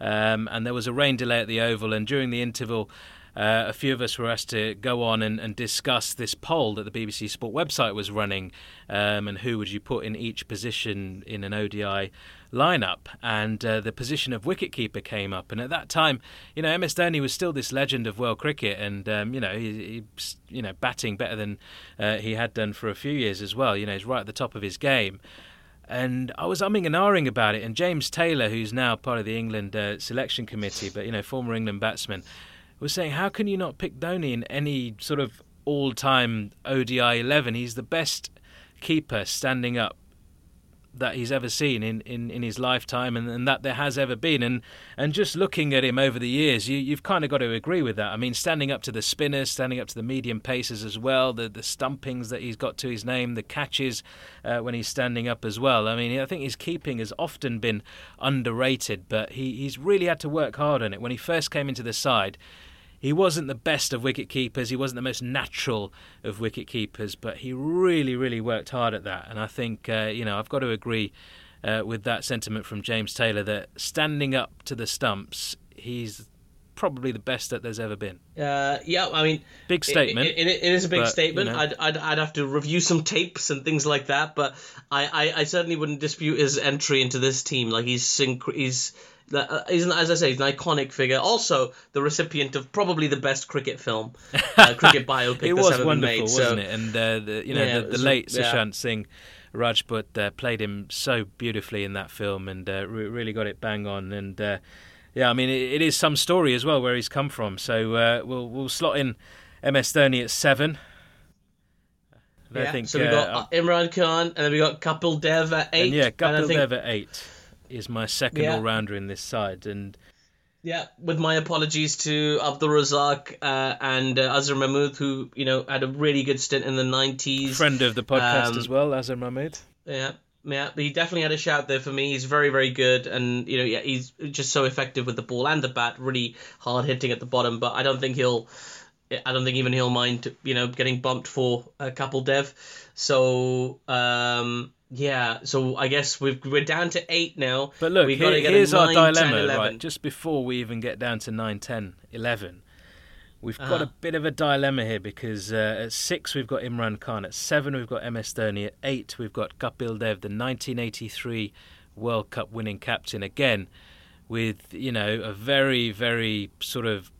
[0.00, 2.88] um, and there was a rain delay at the Oval, and during the interval.
[3.34, 6.74] Uh, a few of us were asked to go on and, and, discuss this poll
[6.74, 8.52] that the BBC Sport website was running,
[8.90, 12.12] um, and who would you put in each position in an ODI
[12.52, 15.50] lineup, and uh, the position of wicketkeeper came up.
[15.50, 16.20] And at that time,
[16.54, 19.56] you know, MS Dhoni was still this legend of world cricket, and um, you know,
[19.56, 20.04] he, he,
[20.48, 21.58] you know, batting better than
[21.98, 23.76] uh, he had done for a few years as well.
[23.76, 25.20] You know, he's right at the top of his game.
[25.88, 29.24] And I was umming and ahhing about it, and James Taylor, who's now part of
[29.24, 32.22] the England uh, selection committee, but you know, former England batsman,
[32.78, 37.54] was saying, "How can you not pick Dhoni in any sort of all-time ODI eleven?
[37.54, 38.30] He's the best
[38.80, 39.96] keeper standing up
[40.94, 44.14] that he's ever seen in, in, in his lifetime and, and that there has ever
[44.14, 44.42] been.
[44.42, 44.62] And
[44.96, 47.82] and just looking at him over the years, you, you've kind of got to agree
[47.82, 48.12] with that.
[48.12, 51.32] I mean, standing up to the spinners, standing up to the medium pacers as well,
[51.32, 54.02] the, the stumpings that he's got to his name, the catches
[54.44, 55.88] uh, when he's standing up as well.
[55.88, 57.82] I mean, I think his keeping has often been
[58.18, 61.00] underrated, but he, he's really had to work hard on it.
[61.00, 62.38] When he first came into the side,
[63.02, 64.70] he wasn't the best of wicket keepers.
[64.70, 69.02] He wasn't the most natural of wicket keepers, but he really, really worked hard at
[69.02, 69.26] that.
[69.28, 71.12] And I think, uh, you know, I've got to agree
[71.64, 76.28] uh, with that sentiment from James Taylor that standing up to the stumps, he's
[76.76, 78.20] probably the best that there's ever been.
[78.38, 80.28] Uh, yeah, I mean, big statement.
[80.28, 81.48] It, it, it is a big but, statement.
[81.48, 81.58] You know.
[81.58, 84.54] I'd, I'd, I'd have to review some tapes and things like that, but
[84.92, 87.68] I, I, I certainly wouldn't dispute his entry into this team.
[87.68, 88.92] Like he's synch- he's
[89.34, 91.18] uh, is as I say, he's an iconic figure.
[91.18, 94.12] Also, the recipient of probably the best cricket film,
[94.56, 96.22] uh, cricket biopic it that's was ever wonderful, been made.
[96.22, 96.66] wasn't so, it?
[96.66, 98.42] And uh, the, you know, yeah, the, the was, late yeah.
[98.42, 99.06] Sushant Singh
[99.52, 103.60] Rajput uh, played him so beautifully in that film, and uh, re- really got it
[103.60, 104.12] bang on.
[104.12, 104.58] And uh,
[105.14, 107.58] yeah, I mean, it, it is some story as well where he's come from.
[107.58, 109.16] So we'll we'll slot in
[109.62, 110.78] MS Dhoni at seven.
[112.54, 115.70] I yeah, think, so we got Imran Khan, and then we've got Kapil Dev at
[115.72, 115.86] eight.
[115.86, 116.58] And yeah, Kapil think...
[116.58, 117.24] Dev at eight
[117.72, 118.54] is my second Yeah.
[118.56, 119.96] all rounder in this side, and
[120.64, 125.64] Yeah, with my apologies to Abdul Razak uh, and uh, Azhar Mahmood, who you know
[125.68, 127.56] had a really good stint in the nineties.
[127.56, 129.58] friend of the podcast Um, as well, Azhar Mahmood.
[129.86, 130.12] Yeah,
[130.44, 132.12] yeah, but he definitely had a shout there for me.
[132.12, 135.48] He's very, very good, and you know, yeah, he's just so effective with the ball
[135.48, 135.98] and the bat.
[135.98, 138.46] Really hard hitting at the bottom, but I don't think he'll.
[139.26, 142.54] I don't think even he'll mind, you know, getting bumped for a Kapil Dev.
[142.94, 145.38] So, um, yeah.
[145.44, 147.72] So I guess we've, we're down to eight now.
[147.80, 149.78] But look, we here- here's a our dilemma, 10, right?
[149.78, 152.62] Just before we even get down to 9, 10, 11,
[153.40, 153.84] we've got Uh-huh.
[153.84, 157.32] a bit of a dilemma here because uh, at 6 we've got Imran Khan, at
[157.34, 161.52] 7 we've got MS Dhoni, at 8 we've got Kapil Dev, the 1983
[161.96, 163.68] World Cup winning captain, again
[164.28, 167.10] with, you know, a very, very sort of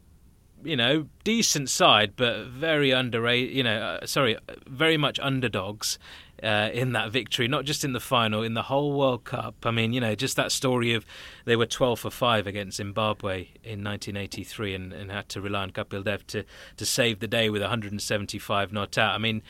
[0.65, 3.53] you know, decent side, but very underrated.
[3.53, 4.37] You know, uh, sorry,
[4.69, 5.99] very much underdogs
[6.43, 7.49] uh, in that victory.
[7.49, 9.55] Not just in the final, in the whole World Cup.
[9.65, 11.07] I mean, you know, just that story of
[11.45, 15.71] they were twelve for five against Zimbabwe in 1983, and, and had to rely on
[15.71, 16.45] Kapil Dev to
[16.77, 19.15] to save the day with 175 not out.
[19.15, 19.43] I mean,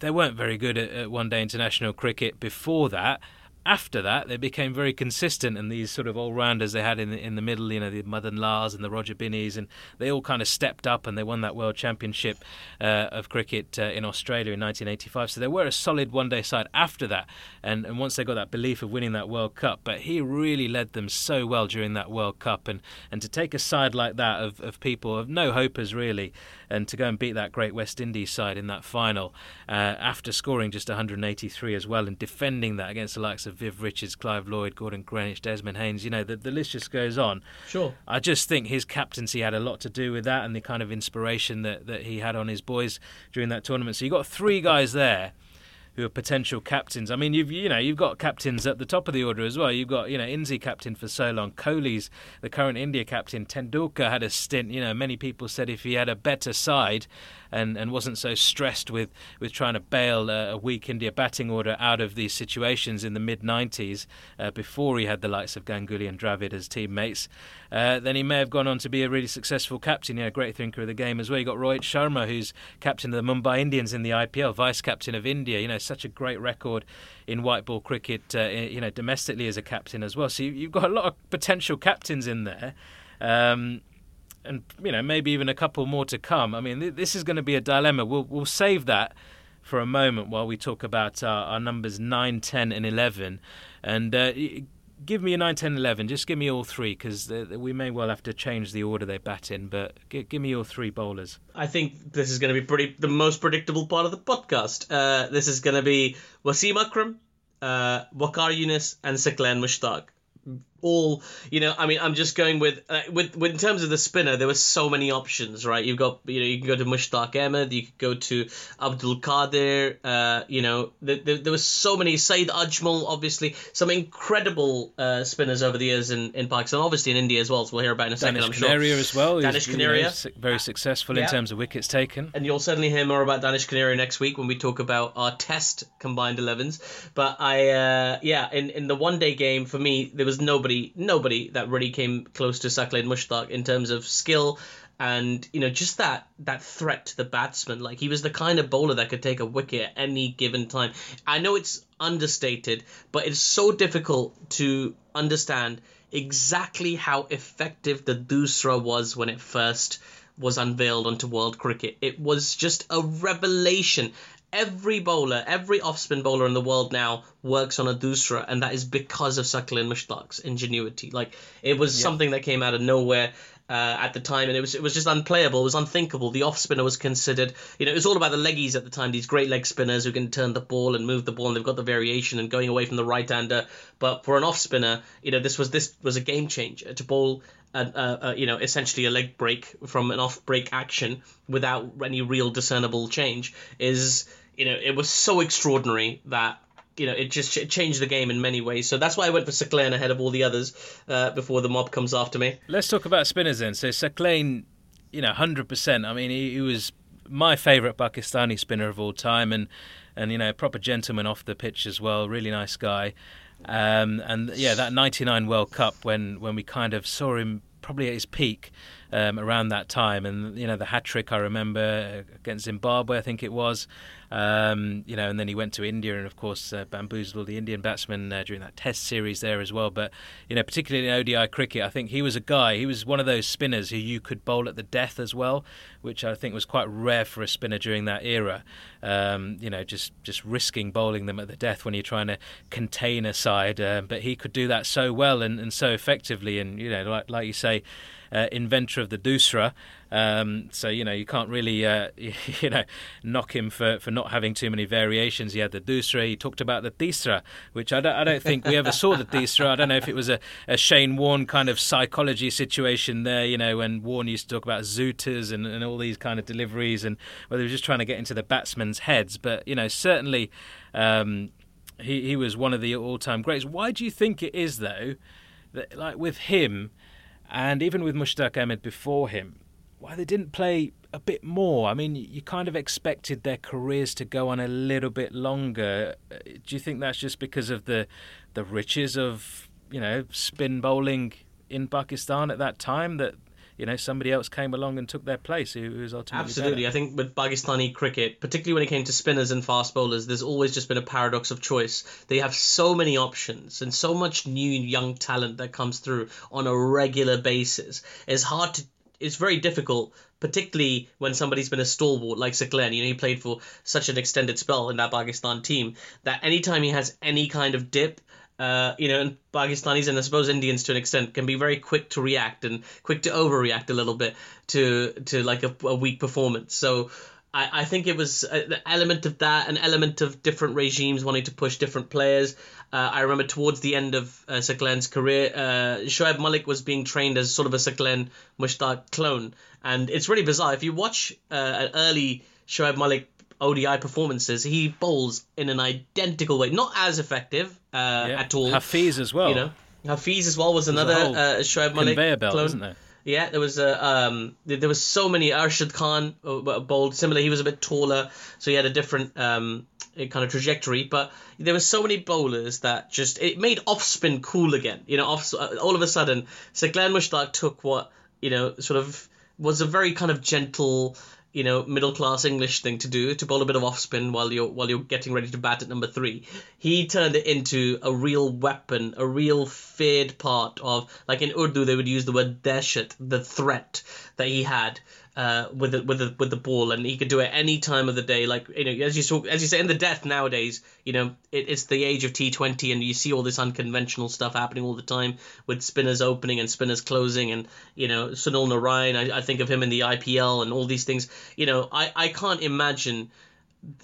[0.00, 3.20] they weren't very good at, at one day international cricket before that.
[3.66, 7.10] After that, they became very consistent, and these sort of all rounders they had in
[7.10, 10.10] the, in the middle, you know, the Madan Lals and the Roger Binnies, and they
[10.10, 12.38] all kind of stepped up and they won that World Championship
[12.80, 15.30] uh, of cricket uh, in Australia in 1985.
[15.30, 17.28] So they were a solid one day side after that,
[17.62, 20.68] and, and once they got that belief of winning that World Cup, but he really
[20.68, 22.80] led them so well during that World Cup, and,
[23.10, 26.32] and to take a side like that of, of people of no hopers really,
[26.70, 29.34] and to go and beat that great West Indies side in that final
[29.68, 33.82] uh, after scoring just 183 as well and defending that against the likes of Viv
[33.82, 36.04] Richards, Clive Lloyd, Gordon Greenidge, Desmond Haynes.
[36.04, 37.42] You know, the, the list just goes on.
[37.66, 37.94] Sure.
[38.06, 40.82] I just think his captaincy had a lot to do with that and the kind
[40.82, 43.00] of inspiration that, that he had on his boys
[43.32, 43.96] during that tournament.
[43.96, 45.32] So you've got three guys there
[45.96, 47.10] who are potential captains.
[47.10, 49.58] I mean, you've you know you've got captains at the top of the order as
[49.58, 49.72] well.
[49.72, 51.52] You've got you know Inzi captain for so long.
[51.52, 52.10] Kohli's
[52.40, 53.46] the current India captain.
[53.46, 54.70] Tendulkar had a stint.
[54.70, 57.06] You know, many people said if he had a better side,
[57.52, 61.50] and, and wasn't so stressed with, with trying to bail a, a weak India batting
[61.50, 64.06] order out of these situations in the mid 90s
[64.38, 67.28] uh, before he had the likes of Ganguly and Dravid as teammates,
[67.72, 70.30] uh, then he may have gone on to be a really successful captain, you know,
[70.30, 71.38] great thinker of the game as well.
[71.38, 75.14] You got Rohit Sharma, who's captain of the Mumbai Indians in the IPL, vice captain
[75.14, 76.84] of India, you know, such a great record
[77.26, 80.28] in white ball cricket, uh, you know, domestically as a captain as well.
[80.28, 82.74] So you've got a lot of potential captains in there.
[83.20, 83.82] Um,
[84.44, 86.54] and you know maybe even a couple more to come.
[86.54, 88.04] I mean, th- this is going to be a dilemma.
[88.04, 89.14] We'll we'll save that
[89.62, 93.40] for a moment while we talk about our, our numbers 9, 10, and 11.
[93.82, 94.32] And uh,
[95.04, 96.08] give me a 9, 10, 11.
[96.08, 99.18] Just give me all three because we may well have to change the order they
[99.18, 99.68] bat in.
[99.68, 101.38] But g- give me all three bowlers.
[101.54, 104.86] I think this is going to be pretty the most predictable part of the podcast.
[104.90, 107.20] Uh, this is going to be Wasim Akram,
[107.62, 110.04] uh, Waqar Younis, and Saqlain Mushtaq
[110.82, 113.90] all you know i mean i'm just going with, uh, with with in terms of
[113.90, 116.76] the spinner there were so many options right you've got you know you can go
[116.76, 118.48] to mushtaq ahmed you could go to
[118.80, 123.90] abdul qadir uh, you know there, there, there was so many saeed ajmal obviously some
[123.90, 127.76] incredible uh, spinners over the years in, in pakistan obviously in india as well so
[127.76, 129.68] we'll hear about in a second Danish i'm Kaneria sure as well Danish.
[129.68, 131.24] You know, very successful yeah.
[131.24, 134.38] in terms of wickets taken and you'll certainly hear more about Danish Kaneria next week
[134.38, 138.96] when we talk about our test combined 11s but i uh, yeah in, in the
[138.96, 143.06] one day game for me there was nobody nobody that really came close to Saqlain
[143.06, 144.58] Mushtaq in terms of skill
[144.98, 147.80] and you know just that that threat to the batsman.
[147.80, 150.68] Like he was the kind of bowler that could take a wicket at any given
[150.68, 150.92] time.
[151.26, 155.80] I know it's understated but it's so difficult to understand
[156.12, 160.00] exactly how effective the doosra was when it first
[160.38, 161.98] was unveiled onto world cricket.
[162.00, 164.12] It was just a revelation
[164.52, 168.74] every bowler, every off-spin bowler in the world now works on a doosra, and that
[168.74, 171.10] is because of Saqlain Mushtaq's ingenuity.
[171.10, 172.02] Like it was yeah.
[172.02, 173.32] something that came out of nowhere.
[173.68, 175.60] Uh, at the time, and it was it was just unplayable.
[175.60, 176.32] It was unthinkable.
[176.32, 178.90] The off spinner was considered, you know, it was all about the leggies at the
[178.90, 179.12] time.
[179.12, 181.62] These great leg spinners who can turn the ball and move the ball, and they've
[181.62, 183.68] got the variation and going away from the right hander.
[184.00, 187.04] But for an off spinner, you know, this was this was a game changer to
[187.04, 187.44] bowl
[187.74, 192.50] a, you know essentially a leg break from an off break action without any real
[192.50, 194.28] discernible change is
[194.60, 196.60] you know, it was so extraordinary that
[196.98, 198.86] you know, it just changed the game in many ways.
[198.86, 200.74] So that's why I went for Saqlain ahead of all the others
[201.08, 202.58] uh, before the mob comes after me.
[202.68, 203.72] Let's talk about spinners then.
[203.72, 204.64] So Saqlain,
[205.10, 206.04] you know, hundred percent.
[206.04, 206.92] I mean, he, he was
[207.26, 209.66] my favourite Pakistani spinner of all time, and
[210.14, 212.28] and you know, a proper gentleman off the pitch as well.
[212.28, 213.14] Really nice guy.
[213.64, 218.08] Um, and yeah, that '99 World Cup when when we kind of saw him probably
[218.08, 218.72] at his peak
[219.12, 223.22] um, around that time, and you know the hat trick I remember against Zimbabwe, I
[223.22, 223.88] think it was.
[224.30, 227.56] Um, you know, and then he went to India and, of course, uh, bamboozled the
[227.56, 229.90] Indian batsmen uh, during that Test series there as well.
[229.90, 230.12] But
[230.48, 232.76] you know, particularly in ODI cricket, I think he was a guy.
[232.76, 235.64] He was one of those spinners who you could bowl at the death as well,
[236.00, 238.62] which I think was quite rare for a spinner during that era.
[239.02, 242.38] Um, you know, just just risking bowling them at the death when you're trying to
[242.70, 243.80] contain a side.
[243.80, 247.02] Uh, but he could do that so well and, and so effectively, and you know,
[247.02, 247.82] like, like you say
[248.32, 249.72] uh, inventor of the Doosra.
[250.12, 252.82] Um, so you know you can't really uh, you know
[253.22, 255.52] knock him for, for not having too many variations.
[255.52, 256.26] He had the Doosra.
[256.26, 257.42] He talked about the Tisra,
[257.72, 259.66] which I don't, I don't think we ever saw the Tisra.
[259.66, 263.44] I don't know if it was a, a Shane Warne kind of psychology situation there.
[263.44, 266.46] You know when Warne used to talk about zooters and, and all these kind of
[266.46, 267.16] deliveries, and
[267.48, 269.38] whether he was just trying to get into the batsmen's heads.
[269.38, 270.50] But you know certainly.
[270.92, 271.50] Um,
[272.00, 273.66] he, he was one of the all-time greats.
[273.66, 275.16] Why do you think it is, though,
[275.74, 276.90] that like with him,
[277.50, 279.59] and even with Mushtaq Ahmed before him,
[280.00, 281.88] why they didn't play a bit more.
[281.88, 286.16] I mean, you kind of expected their careers to go on a little bit longer.
[286.30, 288.06] Uh, do you think that's just because of the
[288.54, 291.32] the riches of you know spin bowling
[291.68, 293.34] in Pakistan at that time that
[293.76, 296.82] you know somebody else came along and took their place who, was ultimately absolutely.
[296.82, 296.88] better.
[296.88, 300.42] I think with Pakistani cricket, particularly when it came to spinners and fast bowlers, there's
[300.42, 302.04] always just been a paradox of choice.
[302.28, 306.66] They have so many options and so much new young talent that comes through on
[306.66, 308.02] a regular basis.
[308.26, 308.84] It's hard to
[309.20, 312.94] it's very difficult, particularly when somebody's been a stalwart like Saqlain.
[312.94, 315.94] You know, he played for such an extended spell in that Pakistan team
[316.24, 318.20] that anytime he has any kind of dip,
[318.58, 321.76] uh, you know, and Pakistanis and I suppose Indians to an extent can be very
[321.76, 324.34] quick to react and quick to overreact a little bit
[324.68, 326.74] to to like a, a weak performance.
[326.74, 327.10] So
[327.52, 331.44] I, I think it was an element of that, an element of different regimes wanting
[331.44, 332.56] to push different players.
[332.92, 335.60] Uh, I remember towards the end of uh, Saqlain's career, uh,
[336.06, 338.28] Shoaib Malik was being trained as sort of a Saqlain
[338.58, 339.54] Mushtaq clone.
[339.84, 340.74] And it's really bizarre.
[340.74, 343.30] If you watch uh, an early Shoaib Malik
[343.60, 346.70] ODI performances, he bowls in an identical way.
[346.70, 348.40] Not as effective uh, Yeah.
[348.40, 348.70] at all.
[348.70, 349.50] Hafeez as well.
[349.50, 349.70] You know,
[350.06, 352.62] Hafeez as well was another uh, Shoaib Malik belt, clone.
[352.64, 352.96] wasn't there?
[353.22, 355.50] Yeah, there was a um, there there was so many.
[355.50, 357.42] Arshad Khan uh, bowled similar.
[357.42, 359.86] He was a bit taller, so he had a different um
[360.28, 361.04] kind of trajectory.
[361.04, 365.00] But there were so many bowlers that just it made off spin cool again.
[365.06, 368.10] You know, off uh, all of a sudden, Saqlain Mushtaq took what
[368.40, 371.16] you know sort of was a very kind of gentle.
[371.52, 374.30] You know, middle class English thing to do to bowl a bit of off spin
[374.30, 376.46] while you're while you're getting ready to bat at number three.
[376.78, 381.84] He turned it into a real weapon, a real feared part of like in Urdu
[381.84, 384.04] they would use the word dashat, the threat
[384.40, 385.00] that he had
[385.36, 388.08] uh, with the with the with the ball, and he could do it any time
[388.08, 388.46] of the day.
[388.46, 391.34] Like you know, as you saw, as you say in the death nowadays, you know,
[391.52, 394.84] it, it's the age of T Twenty, and you see all this unconventional stuff happening
[394.84, 395.36] all the time
[395.66, 399.16] with spinners opening and spinners closing, and you know, Sunil Narayan.
[399.16, 401.28] I, I think of him in the IPL and all these things.
[401.56, 403.30] You know, I I can't imagine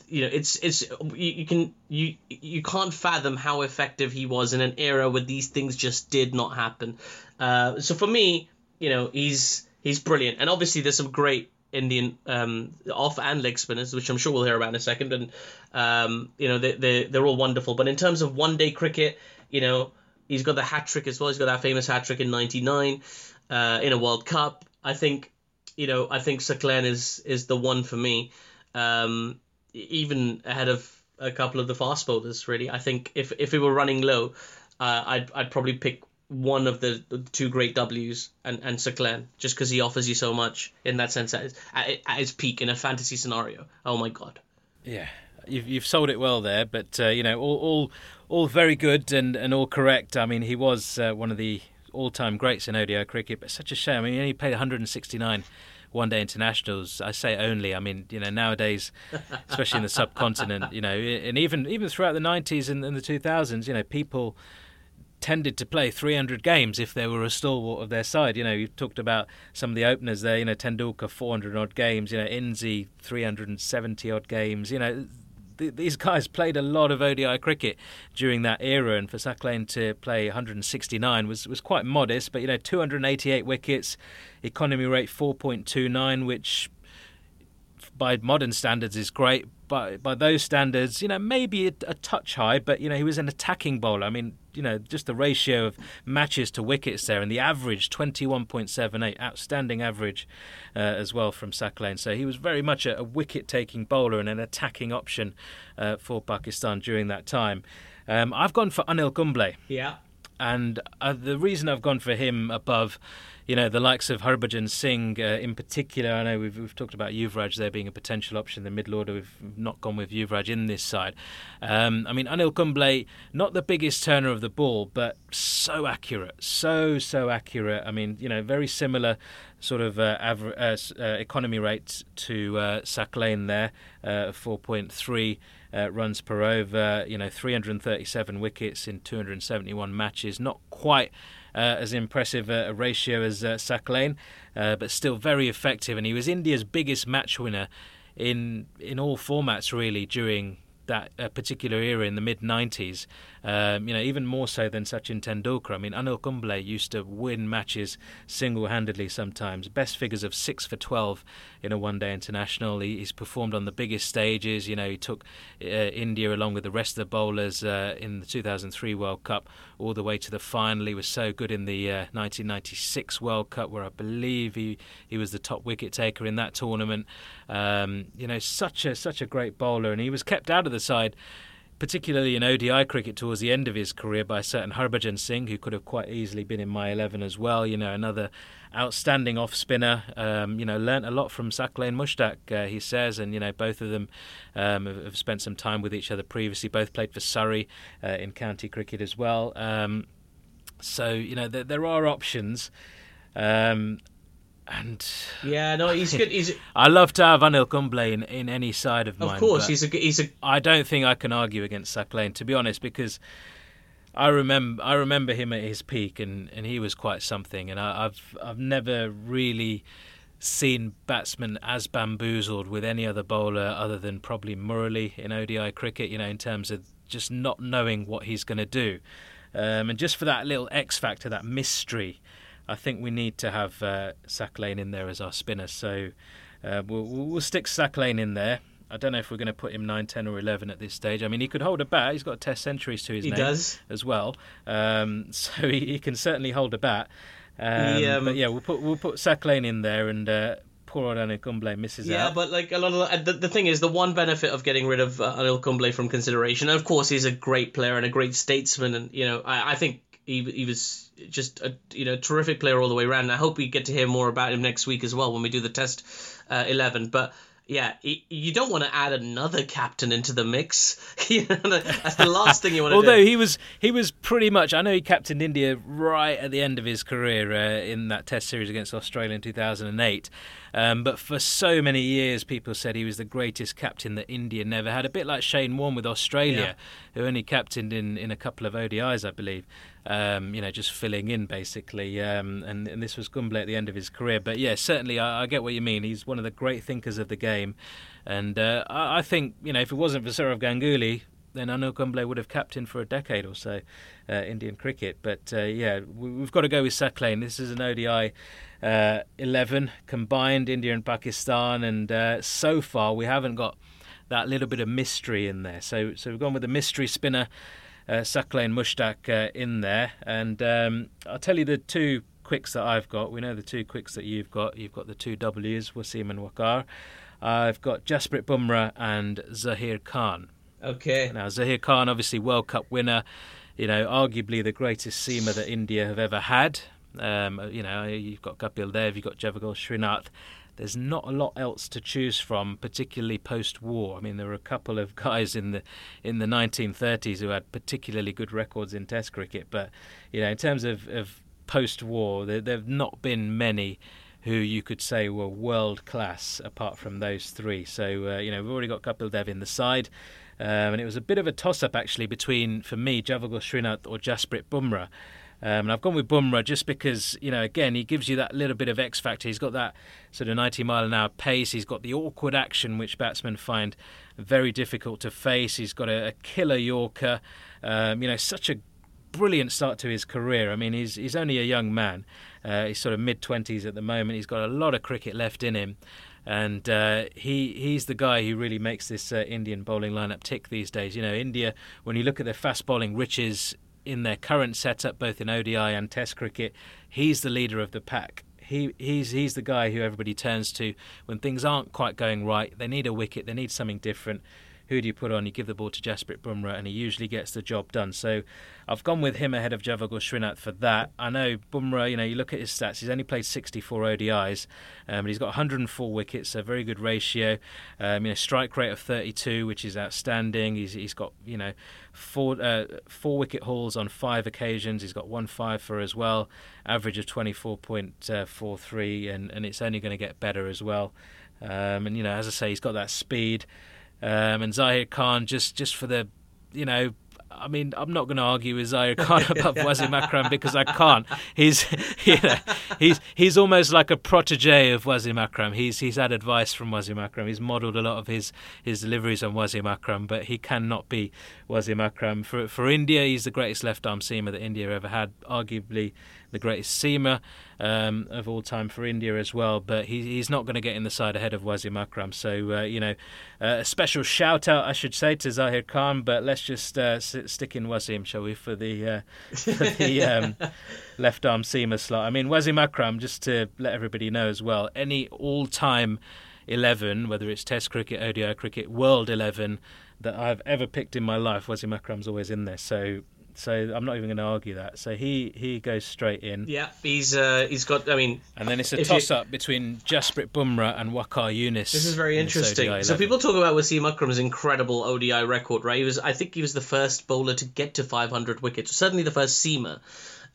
[0.08, 0.82] you know it's it's
[1.14, 5.22] you, you can you you can't fathom how effective he was in an era where
[5.22, 6.96] these things just did not happen
[7.38, 10.38] uh, so for me you know he's he's brilliant.
[10.40, 14.44] And obviously there's some great Indian um, off and leg spinners which I'm sure we'll
[14.44, 15.12] hear about in a second.
[15.12, 15.32] And
[15.72, 17.76] um, you know they, they they're all wonderful.
[17.76, 19.18] But in terms of one day cricket
[19.48, 19.92] you know
[20.26, 21.28] he's got the hat trick as well.
[21.28, 23.02] He's got that famous hat trick in 99
[23.48, 24.64] uh, in a World Cup.
[24.82, 25.30] I think
[25.76, 28.32] you know I think Saqlain is is the one for me
[28.74, 29.38] um,
[29.72, 32.48] even ahead of a couple of the fast bowlers.
[32.48, 34.34] Really, I think if if we were running low,
[34.80, 39.26] uh, I'd I'd probably pick one of the, the two great Ws and and Saqlain
[39.38, 42.32] just because he offers you so much in that sense at his, at, at his
[42.32, 43.66] peak in a fantasy scenario.
[43.84, 44.40] Oh my god.
[44.84, 45.08] Yeah,
[45.46, 47.90] you've you've sold it well there, but uh, you know all all
[48.28, 50.16] all very good and and all correct.
[50.16, 51.60] I mean, he was uh, one of the
[51.92, 53.98] all-time greats in ODI cricket, but such a shame.
[53.98, 55.44] I mean, he only played 169
[55.92, 57.00] one-day internationals.
[57.00, 57.74] I say only.
[57.74, 58.92] I mean, you know, nowadays,
[59.48, 63.00] especially in the subcontinent, you know, and even even throughout the 90s and, and the
[63.00, 64.36] 2000s, you know, people
[65.20, 68.36] tended to play 300 games if they were a stalwart of their side.
[68.36, 70.38] You know, you talked about some of the openers there.
[70.38, 72.12] You know, Tendulkar 400 odd games.
[72.12, 74.70] You know, Inzi 370 odd games.
[74.70, 75.06] You know,
[75.58, 77.76] th- these guys played a lot of ODI cricket
[78.14, 82.32] during that era, and for Saqlain to play 169 was was quite modest.
[82.32, 83.96] But you know, 288 wickets,
[84.42, 86.70] economy rate 4.29, which
[87.96, 89.46] by modern standards is great.
[89.68, 93.02] But by those standards, you know, maybe a, a touch high, but you know, he
[93.02, 94.06] was an attacking bowler.
[94.06, 97.90] I mean, you know, just the ratio of matches to wickets there, and the average
[97.90, 100.26] 21.78, outstanding average
[100.74, 101.98] uh, as well from Saqlain.
[101.98, 105.34] So he was very much a, a wicket-taking bowler and an attacking option
[105.78, 107.62] uh, for Pakistan during that time.
[108.08, 109.52] Um, I've gone for Anil Kumble.
[109.68, 109.96] Yeah.
[110.38, 112.98] And uh, the reason I've gone for him above,
[113.46, 116.94] you know, the likes of Harbhajan Singh uh, in particular, I know we've, we've talked
[116.94, 119.14] about Yuvraj there being a potential option the middle order.
[119.14, 121.14] We've not gone with Yuvraj in this side.
[121.62, 126.36] Um, I mean, Anil Kumble, not the biggest turner of the ball, but so accurate,
[126.40, 127.82] so, so accurate.
[127.86, 129.16] I mean, you know, very similar
[129.60, 133.72] sort of uh, uh, uh, economy rate to uh, Saqlain there,
[134.04, 135.38] uh, 4.3
[135.72, 137.04] uh, runs per over.
[137.06, 140.40] You know, 337 wickets in 271 matches.
[140.40, 141.10] Not quite
[141.54, 143.58] uh, as impressive a, a ratio as uh,
[144.56, 145.96] uh, but still very effective.
[145.96, 147.68] And he was India's biggest match winner
[148.14, 153.06] in in all formats really during that uh, particular era in the mid 90s.
[153.46, 155.70] Um, you know, even more so than Sachin Tendulkar.
[155.70, 159.68] I mean, Anil Kumble used to win matches single-handedly sometimes.
[159.68, 161.24] Best figures of six for 12
[161.62, 162.80] in a one-day international.
[162.80, 164.68] He, he's performed on the biggest stages.
[164.68, 165.22] You know, he took
[165.62, 169.48] uh, India along with the rest of the bowlers uh, in the 2003 World Cup
[169.78, 170.84] all the way to the final.
[170.84, 174.76] He was so good in the uh, 1996 World Cup, where I believe he,
[175.06, 177.06] he was the top wicket taker in that tournament.
[177.48, 180.72] Um, you know, such a such a great bowler, and he was kept out of
[180.72, 181.14] the side
[181.78, 185.48] particularly in ODI cricket towards the end of his career, by a certain Harbhajan Singh,
[185.48, 187.66] who could have quite easily been in my 11 as well.
[187.66, 188.30] You know, another
[188.74, 190.04] outstanding off spinner.
[190.16, 193.52] Um, you know, learnt a lot from Saqlain Mushtaq, uh, he says, and you know
[193.52, 194.08] both of them
[194.54, 196.68] um, have, spent some time with each other previously.
[196.68, 197.68] Both played for Surrey
[198.02, 199.52] uh, in county cricket as well.
[199.56, 200.06] Um,
[200.80, 202.70] so you know there, there are options.
[203.34, 203.98] Um,
[204.68, 205.06] and
[205.44, 206.30] yeah, no, he's good.
[206.30, 206.52] He's.
[206.76, 209.34] I love to have Anil Kumble in, in any side of mine.
[209.34, 210.28] Of course, he's a he's a.
[210.42, 213.20] I don't think I can argue against Saqlain, to be honest, because
[214.14, 217.70] I remember I remember him at his peak, and, and he was quite something.
[217.70, 219.84] And I, have I've never really
[220.38, 226.10] seen batsmen as bamboozled with any other bowler other than probably Murali in ODI cricket.
[226.10, 228.98] You know, in terms of just not knowing what he's going to do,
[229.54, 232.20] um, and just for that little X factor, that mystery.
[232.68, 235.66] I think we need to have uh, Saqlain in there as our spinner.
[235.66, 236.10] So
[236.64, 238.60] uh, we'll, we'll stick Saqlain in there.
[238.90, 240.94] I don't know if we're going to put him 9, 10, or 11 at this
[240.94, 241.22] stage.
[241.22, 242.12] I mean, he could hold a bat.
[242.12, 243.80] He's got Test centuries to his he name does.
[243.90, 244.36] as well.
[244.66, 247.08] Um, so he, he, can certainly hold a bat.
[247.58, 251.08] Um, he, um, but yeah, we'll put we'll put Saqlain in there and uh, poor
[251.08, 252.28] old Anil Kumble misses yeah, out.
[252.28, 254.86] Yeah, but like a lot of the, the thing is the one benefit of getting
[254.86, 256.68] rid of uh, Anil Kumble from consideration.
[256.68, 259.72] And of course, he's a great player and a great statesman, and you know I,
[259.72, 263.24] I think he he was just a you know terrific player all the way around.
[263.24, 265.42] And I hope we get to hear more about him next week as well when
[265.42, 266.04] we do the Test
[266.50, 267.08] uh, eleven.
[267.08, 267.32] But
[267.66, 270.94] yeah, you don't want to add another captain into the mix.
[271.28, 273.10] That's the last thing you want to Although do.
[273.12, 274.72] Although he was he was pretty much.
[274.72, 278.24] I know he captained India right at the end of his career uh, in that
[278.24, 280.30] Test series against Australia in 2008.
[280.76, 284.62] Um, but for so many years, people said he was the greatest captain that India
[284.62, 285.06] never had.
[285.06, 286.72] A bit like Shane Warne with Australia, yeah.
[287.14, 289.66] who only captained in, in a couple of ODIs, I believe.
[290.04, 292.20] Um, you know, just filling in basically.
[292.20, 294.38] Um, and, and, this was Kumble at the end of his career.
[294.38, 296.04] But yeah, certainly I, I, get what you mean.
[296.04, 297.74] He's one of the great thinkers of the game.
[298.26, 301.22] And uh, I, I, think, you know, if it wasn't for Sourav Ganguly,
[301.56, 303.80] then Anil Kumble would have captained for a decade or so
[304.28, 305.18] uh, Indian cricket.
[305.22, 307.40] But uh, yeah, we, have got to go with Saqlain.
[307.40, 308.32] This is an ODI
[308.82, 311.82] uh, 11 combined, India and Pakistan.
[311.84, 313.76] And uh, so far, we haven't got
[314.28, 315.80] that little bit of mystery in there.
[315.80, 317.48] So, so we've gone with the mystery spinner
[318.08, 320.12] uh, Saqlain Mushtaq uh, in there.
[320.22, 323.32] And um, I'll tell you the two quicks that I've got.
[323.32, 324.76] We know the two quicks that you've got.
[324.76, 326.84] You've got the two W's, Wasim and Waqar.
[327.42, 330.48] I've got Jasprit Bumrah and Zaheer Khan.
[330.82, 331.30] Okay.
[331.32, 333.24] Now, Zaheer Khan, obviously World Cup winner,
[333.76, 336.80] you know, arguably the greatest seamer that India have ever had.
[337.18, 340.26] Um, you know, you've got Kapil Dev, you've got Javagal Srinath
[340.76, 344.16] there's not a lot else to choose from, particularly post-war.
[344.16, 345.82] I mean, there were a couple of guys in the
[346.22, 349.90] in the 1930s who had particularly good records in Test cricket, but
[350.32, 353.98] you know, in terms of, of post-war, there, there have not been many
[354.42, 357.84] who you could say were world class apart from those three.
[357.84, 360.08] So uh, you know, we've already got Kapil Dev in the side.
[360.58, 363.60] Um, and it was a bit of a toss up actually between, for me, Javagal
[363.60, 365.08] Srinath or Jasprit Bumrah.
[365.62, 368.54] Um, and I've gone with Bumrah just because, you know, again, he gives you that
[368.54, 369.48] little bit of X factor.
[369.48, 369.94] He's got that
[370.30, 371.72] sort of 90 mile an hour pace.
[371.72, 373.96] He's got the awkward action, which batsmen find
[374.36, 375.76] very difficult to face.
[375.76, 377.40] He's got a, a killer Yorker.
[377.82, 378.76] Um, you know, such a
[379.32, 380.72] brilliant start to his career.
[380.72, 382.26] I mean, he's he's only a young man.
[382.64, 384.36] Uh, he's sort of mid 20s at the moment.
[384.36, 385.96] He's got a lot of cricket left in him.
[386.46, 390.68] And uh, he he's the guy who really makes this uh, Indian bowling lineup tick
[390.68, 391.16] these days.
[391.16, 391.74] You know, India,
[392.04, 393.74] when you look at their fast bowling riches
[394.04, 396.72] in their current setup, both in ODI and Test cricket,
[397.08, 398.44] he's the leader of the pack.
[398.58, 400.94] He he's he's the guy who everybody turns to
[401.26, 402.76] when things aren't quite going right.
[402.78, 403.46] They need a wicket.
[403.46, 404.42] They need something different
[404.88, 405.46] who do you put on?
[405.46, 408.12] You give the ball to Jasprit Bumrah, and he usually gets the job done.
[408.12, 408.42] So
[408.86, 411.10] I've gone with him ahead of Javagal Srinath for that.
[411.18, 414.66] I know Bumrah, you know, you look at his stats, he's only played 64 ODIs,
[415.08, 417.58] um, but he's got 104 wickets, a very good ratio.
[417.98, 420.76] Um, you know, strike rate of 32, which is outstanding.
[420.76, 421.72] He's, he's got, you know,
[422.12, 425.02] four, uh, four wicket hauls on five occasions.
[425.02, 426.48] He's got one five for as well,
[426.84, 431.12] average of 24.43, and, and it's only going to get better as well.
[431.60, 433.66] Um, and, you know, as I say, he's got that speed.
[434.22, 436.28] Um, and Zaheer Khan just just for the
[436.72, 437.12] you know
[437.58, 440.84] I mean, I'm not going to argue with Zaheer Khan above Wasim Akram because I
[440.84, 441.26] can't.
[441.54, 441.86] He's,
[442.24, 442.56] you know,
[442.98, 445.72] he's he's almost like a protege of Wasim Akram.
[445.72, 447.46] He's he's had advice from Wasim Akram.
[447.46, 448.52] He's modelled a lot of his,
[448.82, 451.32] his deliveries on Wasim Akram, but he cannot be
[451.68, 452.42] Wasim Akram.
[452.42, 456.12] For for India, he's the greatest left arm seamer that India ever had, arguably
[456.50, 457.40] the greatest seamer
[457.78, 459.80] um, of all time for India as well.
[459.80, 462.32] But he, he's not going to get in the side ahead of Wasim Akram.
[462.32, 463.14] So, uh, you know,
[463.60, 466.22] uh, a special shout out, I should say, to Zaheer Khan.
[466.22, 469.20] But let's just uh, stick in Wasim, shall we, for the, uh,
[469.54, 470.56] for the um,
[471.18, 472.26] left arm seamer slot.
[472.26, 476.18] I mean, Wasim Akram, just to let everybody know as well, any all time
[476.68, 479.78] 11, whether it's Test cricket, ODI cricket, World 11
[480.20, 481.66] that I've ever picked in my life.
[481.66, 482.78] Wasim Akram's always in there.
[482.78, 483.20] So
[483.56, 484.98] so I'm not even going to argue that.
[484.98, 486.66] So he, he goes straight in.
[486.68, 488.08] Yeah, he's uh, he's got.
[488.08, 489.36] I mean, and then it's a toss you...
[489.36, 491.92] up between Jasprit Bumrah and Waqar Younis.
[491.92, 493.02] This is very interesting.
[493.02, 495.98] So people talk about Wasim Akram's incredible ODI record, right?
[495.98, 498.94] He was, I think, he was the first bowler to get to 500 wickets.
[498.94, 500.00] Certainly the first seamer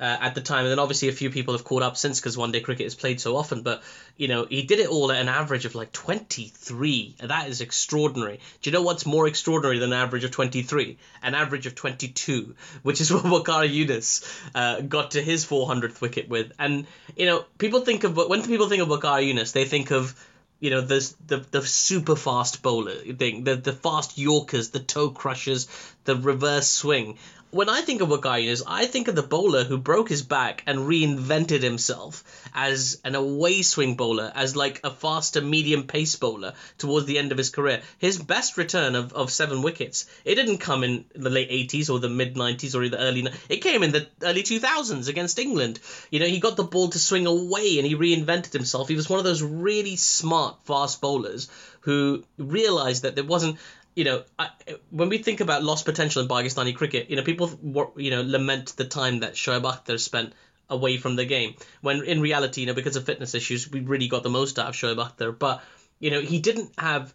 [0.01, 0.65] uh, at the time.
[0.65, 2.95] And then obviously a few people have caught up since because one day cricket is
[2.95, 3.61] played so often.
[3.61, 3.83] But,
[4.17, 7.15] you know, he did it all at an average of like 23.
[7.19, 8.39] That is extraordinary.
[8.61, 10.97] Do you know what's more extraordinary than an average of 23?
[11.21, 14.25] An average of 22, which is what Waqar Younis
[14.55, 16.51] uh, got to his 400th wicket with.
[16.57, 20.19] And, you know, people think of, when people think of Waqar Younis, they think of,
[20.59, 25.09] you know, the the the super fast bowler thing, the the fast Yorkers, the toe
[25.09, 25.67] crushers,
[26.03, 27.17] the reverse swing
[27.51, 30.79] when I think of Younis, I think of the bowler who broke his back and
[30.79, 32.23] reinvented himself
[32.53, 37.31] as an away swing bowler, as like a faster medium pace bowler towards the end
[37.31, 37.81] of his career.
[37.97, 41.99] His best return of, of seven wickets, it didn't come in the late 80s or
[41.99, 45.79] the mid 90s or the early, it came in the early 2000s against England.
[46.09, 48.87] You know, he got the ball to swing away and he reinvented himself.
[48.87, 51.49] He was one of those really smart fast bowlers
[51.81, 53.57] who realized that there wasn't
[53.95, 54.49] you know, I,
[54.89, 58.73] when we think about lost potential in Pakistani cricket, you know, people you know lament
[58.77, 60.33] the time that Shoaib Akhtar spent
[60.69, 61.55] away from the game.
[61.81, 64.69] When in reality, you know, because of fitness issues, we really got the most out
[64.69, 65.37] of Shoaib Akhtar.
[65.37, 65.63] But
[65.99, 67.13] you know, he didn't have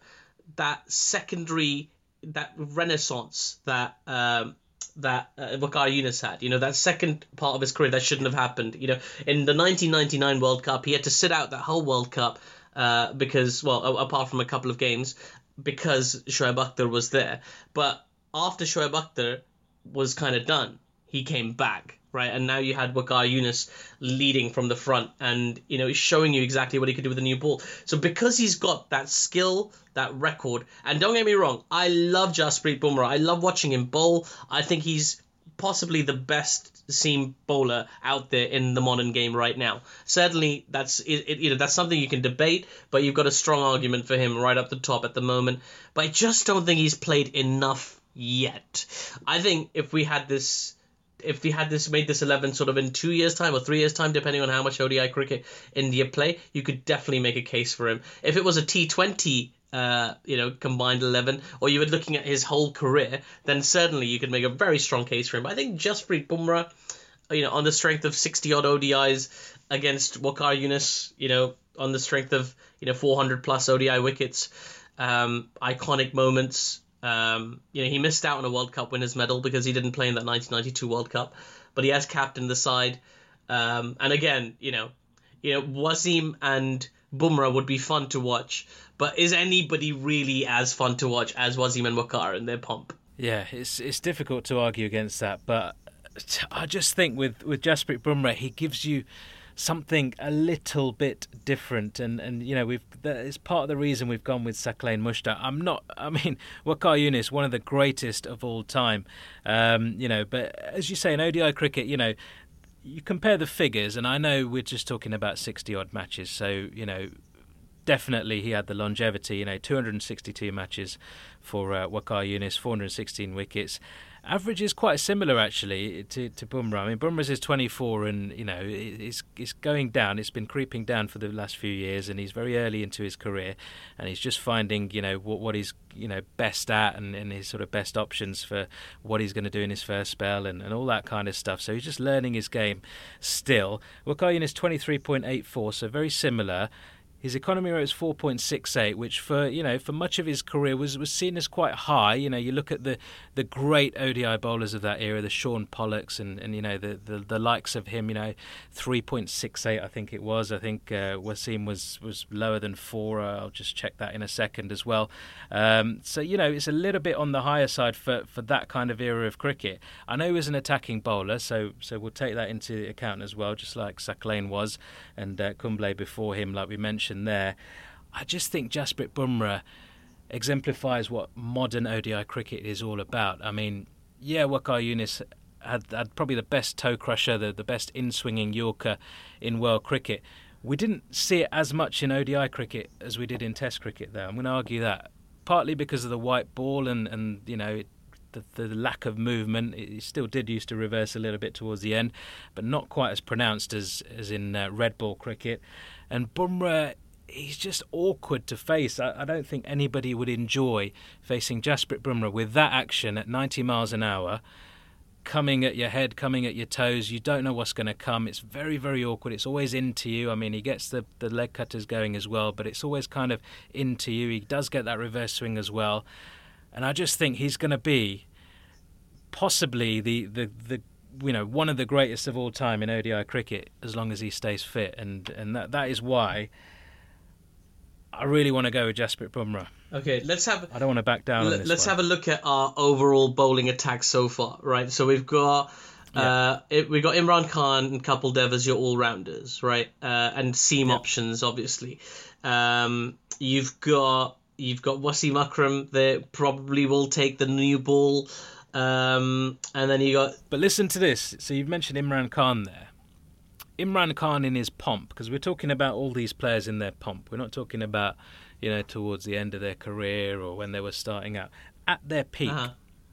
[0.55, 1.89] that secondary,
[2.23, 3.97] that renaissance that.
[4.05, 4.55] Um,
[4.99, 6.41] that uh, Waqar Younis had.
[6.41, 8.75] You know, that second part of his career that shouldn't have happened.
[8.79, 12.09] You know, in the 1999 World Cup, he had to sit out that whole World
[12.09, 12.39] Cup
[12.75, 15.13] uh, because, well, apart from a couple of games,
[15.61, 17.41] because Shoaib Akhtar was there.
[17.73, 19.41] But after Shoaib Akhtar
[19.91, 22.31] was kind of done, he came back, right?
[22.31, 26.33] And now you had Waqar Younis leading from the front and, you know, he's showing
[26.33, 27.61] you exactly what he could do with a new ball.
[27.85, 32.33] So because he's got that skill, that record, and don't get me wrong, I love
[32.33, 33.07] Jasprit Bumrah.
[33.07, 34.27] I love watching him bowl.
[34.49, 35.21] I think he's
[35.57, 39.81] possibly the best seam bowler out there in the modern game right now.
[40.05, 43.31] Certainly, that's it, it, you know that's something you can debate, but you've got a
[43.31, 45.59] strong argument for him right up the top at the moment.
[45.93, 48.85] But I just don't think he's played enough yet.
[49.25, 50.73] I think if we had this.
[51.23, 53.79] If we had this made this eleven sort of in two years' time or three
[53.79, 57.41] years' time, depending on how much ODI cricket India play, you could definitely make a
[57.41, 58.01] case for him.
[58.21, 62.15] If it was a T Twenty uh, you know, combined 11, or you were looking
[62.15, 65.43] at his whole career, then certainly you could make a very strong case for him.
[65.43, 66.71] But I think Jasprit Bumrah,
[67.29, 69.29] you know, on the strength of 60 odd ODIs
[69.69, 74.49] against Waqar Younis, you know, on the strength of, you know, 400 plus ODI wickets,
[74.97, 76.81] um, iconic moments.
[77.03, 79.91] Um, you know, he missed out on a World Cup winners medal because he didn't
[79.91, 81.35] play in that 1992 World Cup,
[81.75, 82.99] but he has captained the side.
[83.49, 84.89] Um, and again, you know,
[85.41, 90.73] you know, Wasim and Bumrah would be fun to watch, but is anybody really as
[90.73, 92.93] fun to watch as Wasim and Waqar in their pomp?
[93.17, 95.75] Yeah, it's it's difficult to argue against that, but
[96.51, 99.03] I just think with with Jasprit Bumrah, he gives you
[99.57, 101.99] something a little bit different.
[101.99, 105.01] And and you know we've that is part of the reason we've gone with Saqlain
[105.01, 105.37] Mushtaq.
[105.41, 109.05] I'm not I mean Waqar Younis one of the greatest of all time.
[109.45, 112.13] Um, you know but as you say in ODI cricket you know
[112.87, 116.69] you compare the figures, and I know we're just talking about 60 odd matches, so,
[116.73, 117.09] you know,
[117.85, 120.97] definitely he had the longevity, you know, 262 matches
[121.41, 123.79] for uh, Waqar Younis, 416 wickets
[124.27, 126.79] average is quite similar actually to, to Bumrah.
[126.79, 130.19] I mean, Bumrah's is 24, and you know it's it's going down.
[130.19, 133.15] It's been creeping down for the last few years, and he's very early into his
[133.15, 133.55] career,
[133.97, 137.31] and he's just finding you know what what he's you know best at and, and
[137.31, 138.67] his sort of best options for
[139.01, 141.35] what he's going to do in his first spell and, and all that kind of
[141.35, 141.59] stuff.
[141.61, 142.81] So he's just learning his game
[143.19, 143.81] still.
[144.05, 146.69] Waqar is 23.84, so very similar.
[147.19, 150.97] His economy rate was 4.68, which for you know for much of his career was,
[150.97, 152.13] was seen as quite high.
[152.13, 152.97] You know, you look at the,
[153.33, 156.99] the great ODI bowlers of that era, the Shaun Pollocks and, and you know the,
[157.03, 158.09] the, the likes of him.
[158.09, 158.33] You know,
[158.75, 160.51] 3.68 I think it was.
[160.51, 163.19] I think uh, Wasim was was lower than four.
[163.19, 165.09] Uh, I'll just check that in a second as well.
[165.49, 168.67] Um, so you know it's a little bit on the higher side for, for that
[168.67, 169.79] kind of era of cricket.
[170.07, 173.35] I know he was an attacking bowler, so so we'll take that into account as
[173.35, 174.77] well, just like Saqlain was
[175.15, 177.55] and uh, Kumble before him, like we mentioned there.
[178.13, 179.61] I just think Jasprit Bumrah
[180.29, 183.43] exemplifies what modern ODI cricket is all about.
[183.43, 183.87] I mean,
[184.19, 185.21] yeah, Waqar Younis
[185.59, 188.97] had, had probably the best toe crusher, the, the best in swinging Yorker
[189.41, 190.21] in world cricket.
[190.63, 194.11] We didn't see it as much in ODI cricket as we did in Test cricket,
[194.13, 194.27] though.
[194.27, 195.11] I'm going to argue that
[195.47, 197.87] partly because of the white ball and, and you know it,
[198.31, 199.75] the, the lack of movement.
[199.75, 202.11] It still did used to reverse a little bit towards the end,
[202.55, 205.61] but not quite as pronounced as as in uh, red ball cricket.
[206.09, 206.93] And Bumrah
[207.27, 208.99] he's just awkward to face.
[208.99, 213.63] I, I, don't think anybody would enjoy facing Jasprit Bumrah with that action at 90
[213.63, 214.41] miles an hour,
[215.23, 217.11] coming at your head, coming at your toes.
[217.11, 218.27] You don't know what's going to come.
[218.27, 219.33] It's very, very awkward.
[219.33, 220.31] It's always into you.
[220.31, 223.31] I mean, he gets the, the leg cutters going as well, but it's always kind
[223.31, 223.41] of
[223.73, 224.29] into you.
[224.29, 226.05] He does get that reverse swing as well.
[226.77, 228.27] And I just think he's going to be
[229.31, 230.81] possibly the, the, the
[231.23, 234.19] you know one of the greatest of all time in ODI cricket as long as
[234.19, 236.49] he stays fit, and and that that is why
[238.13, 239.65] I really want to go with Jasprit Bumrah.
[239.91, 240.69] Okay, let's have.
[240.71, 241.47] I don't want to back down.
[241.47, 241.97] L- let's one.
[241.97, 244.59] have a look at our overall bowling attack so far.
[244.61, 245.73] Right, so we've got.
[246.13, 246.21] Yeah.
[246.21, 249.87] Uh, it, we've got Imran Khan and Kapil Dev as your all rounders, right?
[249.99, 250.05] Uh,
[250.35, 251.99] and seam options, obviously.
[252.43, 258.27] Um, you've got you've got Wasim Akram that probably will take the new ball.
[258.73, 260.35] Um, and then you got.
[260.49, 261.35] But listen to this.
[261.39, 262.89] So you've mentioned Imran Khan there.
[263.79, 267.29] Imran Khan in his pomp, because we're talking about all these players in their pomp.
[267.31, 268.15] We're not talking about,
[268.61, 271.49] you know, towards the end of their career or when they were starting out.
[271.87, 272.69] At their peak, uh-huh.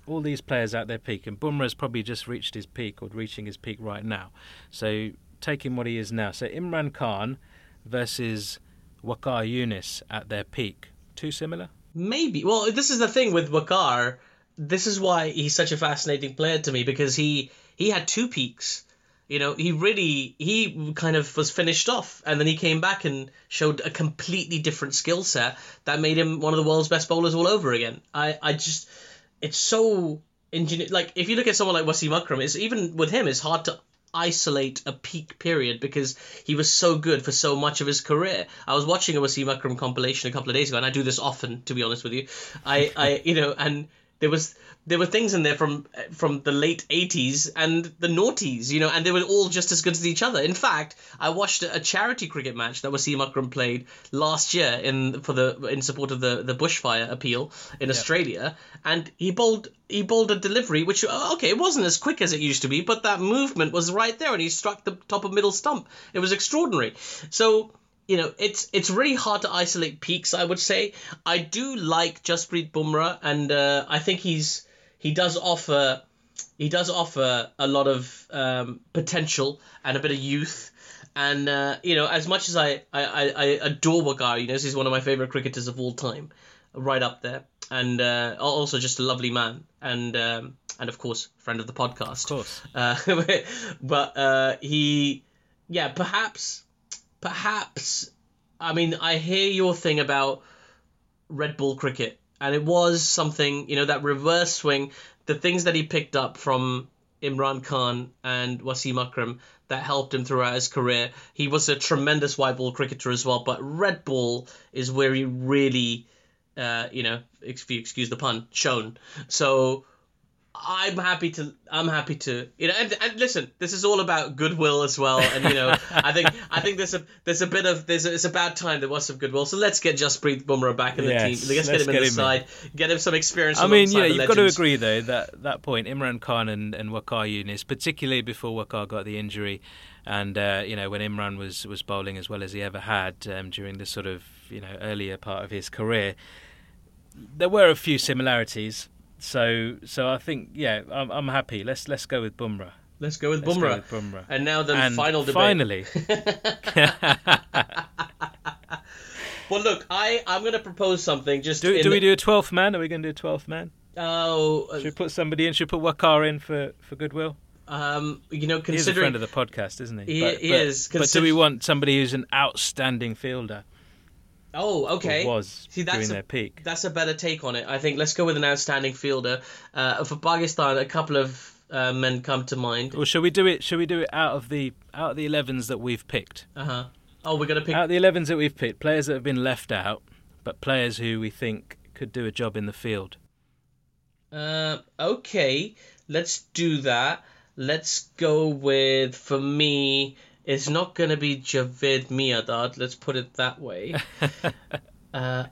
[0.07, 3.47] all these players at their peak, and Bumrah's probably just reached his peak or reaching
[3.47, 4.31] his peak right now.
[4.71, 6.31] So taking what he is now.
[6.31, 7.37] So Imran Khan
[7.85, 8.59] versus
[9.05, 10.89] Waqar Younis at their peak.
[11.25, 11.70] Too similar?
[11.95, 12.45] Maybe.
[12.45, 14.18] Well, this is the thing with Waqar.
[14.59, 18.29] This is why he's such a fascinating player to me because he he had two
[18.29, 18.85] peaks
[19.27, 23.07] you know, he really he kind of was finished off, and then he came back
[23.07, 25.57] and showed a completely different skill set
[25.87, 28.03] that made him one of the world's best bowlers all over again.
[28.12, 28.89] I I just
[29.41, 30.20] it's so
[30.53, 30.91] ingenious.
[30.91, 33.64] Like if you look at someone like Wasim Akram, it's even with him, it's hard
[33.64, 33.81] to
[34.15, 38.47] isolate a peak period because he was so good for so much of his career.
[38.67, 41.03] I was watching a Wasim Akram compilation a couple of days ago, and I do
[41.03, 42.29] this often, to be honest with you.
[42.65, 43.89] I, I you know, and
[44.25, 44.55] there was
[44.87, 48.89] there were things in there from from the late 80s and the noughties, you know,
[48.89, 50.41] and they were all just as good as each other.
[50.41, 55.20] In fact, I watched a charity cricket match that Wasim Akram played last year in
[55.20, 57.97] for the in support of the the bushfire appeal in yep.
[57.97, 62.33] Australia, and he bowled he bowled a delivery which okay, it wasn't as quick as
[62.33, 65.27] it used to be, but that movement was right there, and he struck the top
[65.27, 65.87] of middle stump.
[66.14, 66.95] It was extraordinary.
[67.29, 67.72] So
[68.07, 70.35] you know, it's it's really hard to isolate peaks.
[70.35, 70.93] I would say
[71.25, 74.67] I do like Jasprit Bumrah, and uh, I think he's
[74.99, 76.03] he does offer
[76.59, 80.71] he does offer a lot of um, potential and a bit of youth.
[81.17, 84.75] And uh, you know, as much as I, I, I adore Waqar, you know, he's
[84.75, 86.31] one of my favorite cricketers of all time,
[86.73, 91.29] right up there, and uh, also just a lovely man, and um, and of course,
[91.39, 92.25] friend of the podcast.
[92.25, 92.63] Of course.
[92.75, 92.97] Uh,
[93.81, 95.25] but uh, he,
[95.69, 96.65] yeah, perhaps,
[97.25, 98.11] perhaps.
[98.61, 100.43] I mean, I hear your thing about
[101.29, 104.93] red ball cricket and it was something you know that reverse swing,
[105.27, 106.89] the things that he picked up from
[107.22, 111.11] Imran Khan and Wasim Akram that helped him throughout his career.
[111.33, 115.25] He was a tremendous white ball cricketer as well, but red ball is where he
[115.25, 116.07] really,
[116.59, 118.99] uh, you know, if you excuse the pun, shone.
[119.29, 119.87] So
[120.55, 121.53] I'm happy to.
[121.71, 122.49] I'm happy to.
[122.57, 125.21] You know, and, and listen, this is all about goodwill as well.
[125.21, 128.15] And you know, I think I think there's a there's a bit of there's a,
[128.15, 129.47] it's about time there was some goodwill.
[129.47, 131.57] So let's get Jasprit Bumrah back in the yes, team.
[131.57, 132.43] Let's, let's get him in the side.
[132.63, 132.71] In.
[132.77, 133.59] Get him some experience.
[133.59, 136.91] I mean, yeah, you've got to agree though that that point, Imran Khan and and
[136.91, 139.61] Waqar Younis, particularly before Waqar got the injury,
[140.07, 143.27] and uh, you know when Imran was was bowling as well as he ever had
[143.27, 146.15] um, during the sort of you know earlier part of his career,
[147.37, 148.89] there were a few similarities
[149.25, 151.64] so so I think yeah, I'm, I'm happy.
[151.64, 152.72] Let's let's go with Bumrah.
[153.01, 153.91] Let's go with, let's Bumrah.
[153.91, 154.25] Go with Bumrah.
[154.29, 155.35] And now the and final debate.
[155.35, 155.87] Finally.
[159.51, 161.43] well, look, I I'm going to propose something.
[161.43, 162.77] Just do, do we do a twelfth man?
[162.77, 163.70] Are we going to do a twelfth man?
[163.97, 165.53] Oh, uh, should we put somebody in?
[165.53, 167.37] Should we put Waqar in for for goodwill?
[167.66, 170.14] Um, you know, considering he's a friend of the podcast, isn't he?
[170.14, 170.89] He, but, he but, is.
[170.89, 173.64] Consider- but do we want somebody who's an outstanding fielder?
[174.55, 175.27] Oh, okay.
[175.27, 176.63] was See, that's during a, their peak.
[176.65, 177.67] That's a better take on it.
[177.69, 179.43] I think let's go with an outstanding fielder.
[179.73, 182.95] Uh, for Pakistan, a couple of uh, men come to mind.
[182.95, 183.63] Or shall we do it?
[183.63, 186.47] Shall we do it out of the out of the 11s that we've picked?
[186.55, 186.85] Uh huh.
[187.25, 188.81] Oh, we're gonna pick out the 11s that we've picked.
[188.81, 190.03] Players that have been left out,
[190.45, 193.17] but players who we think could do a job in the field.
[194.31, 195.75] Uh, okay,
[196.09, 197.25] let's do that.
[197.57, 203.35] Let's go with for me it's not going to be Javed Miandad, let's put it
[203.35, 203.95] that way.
[205.15, 205.45] uh,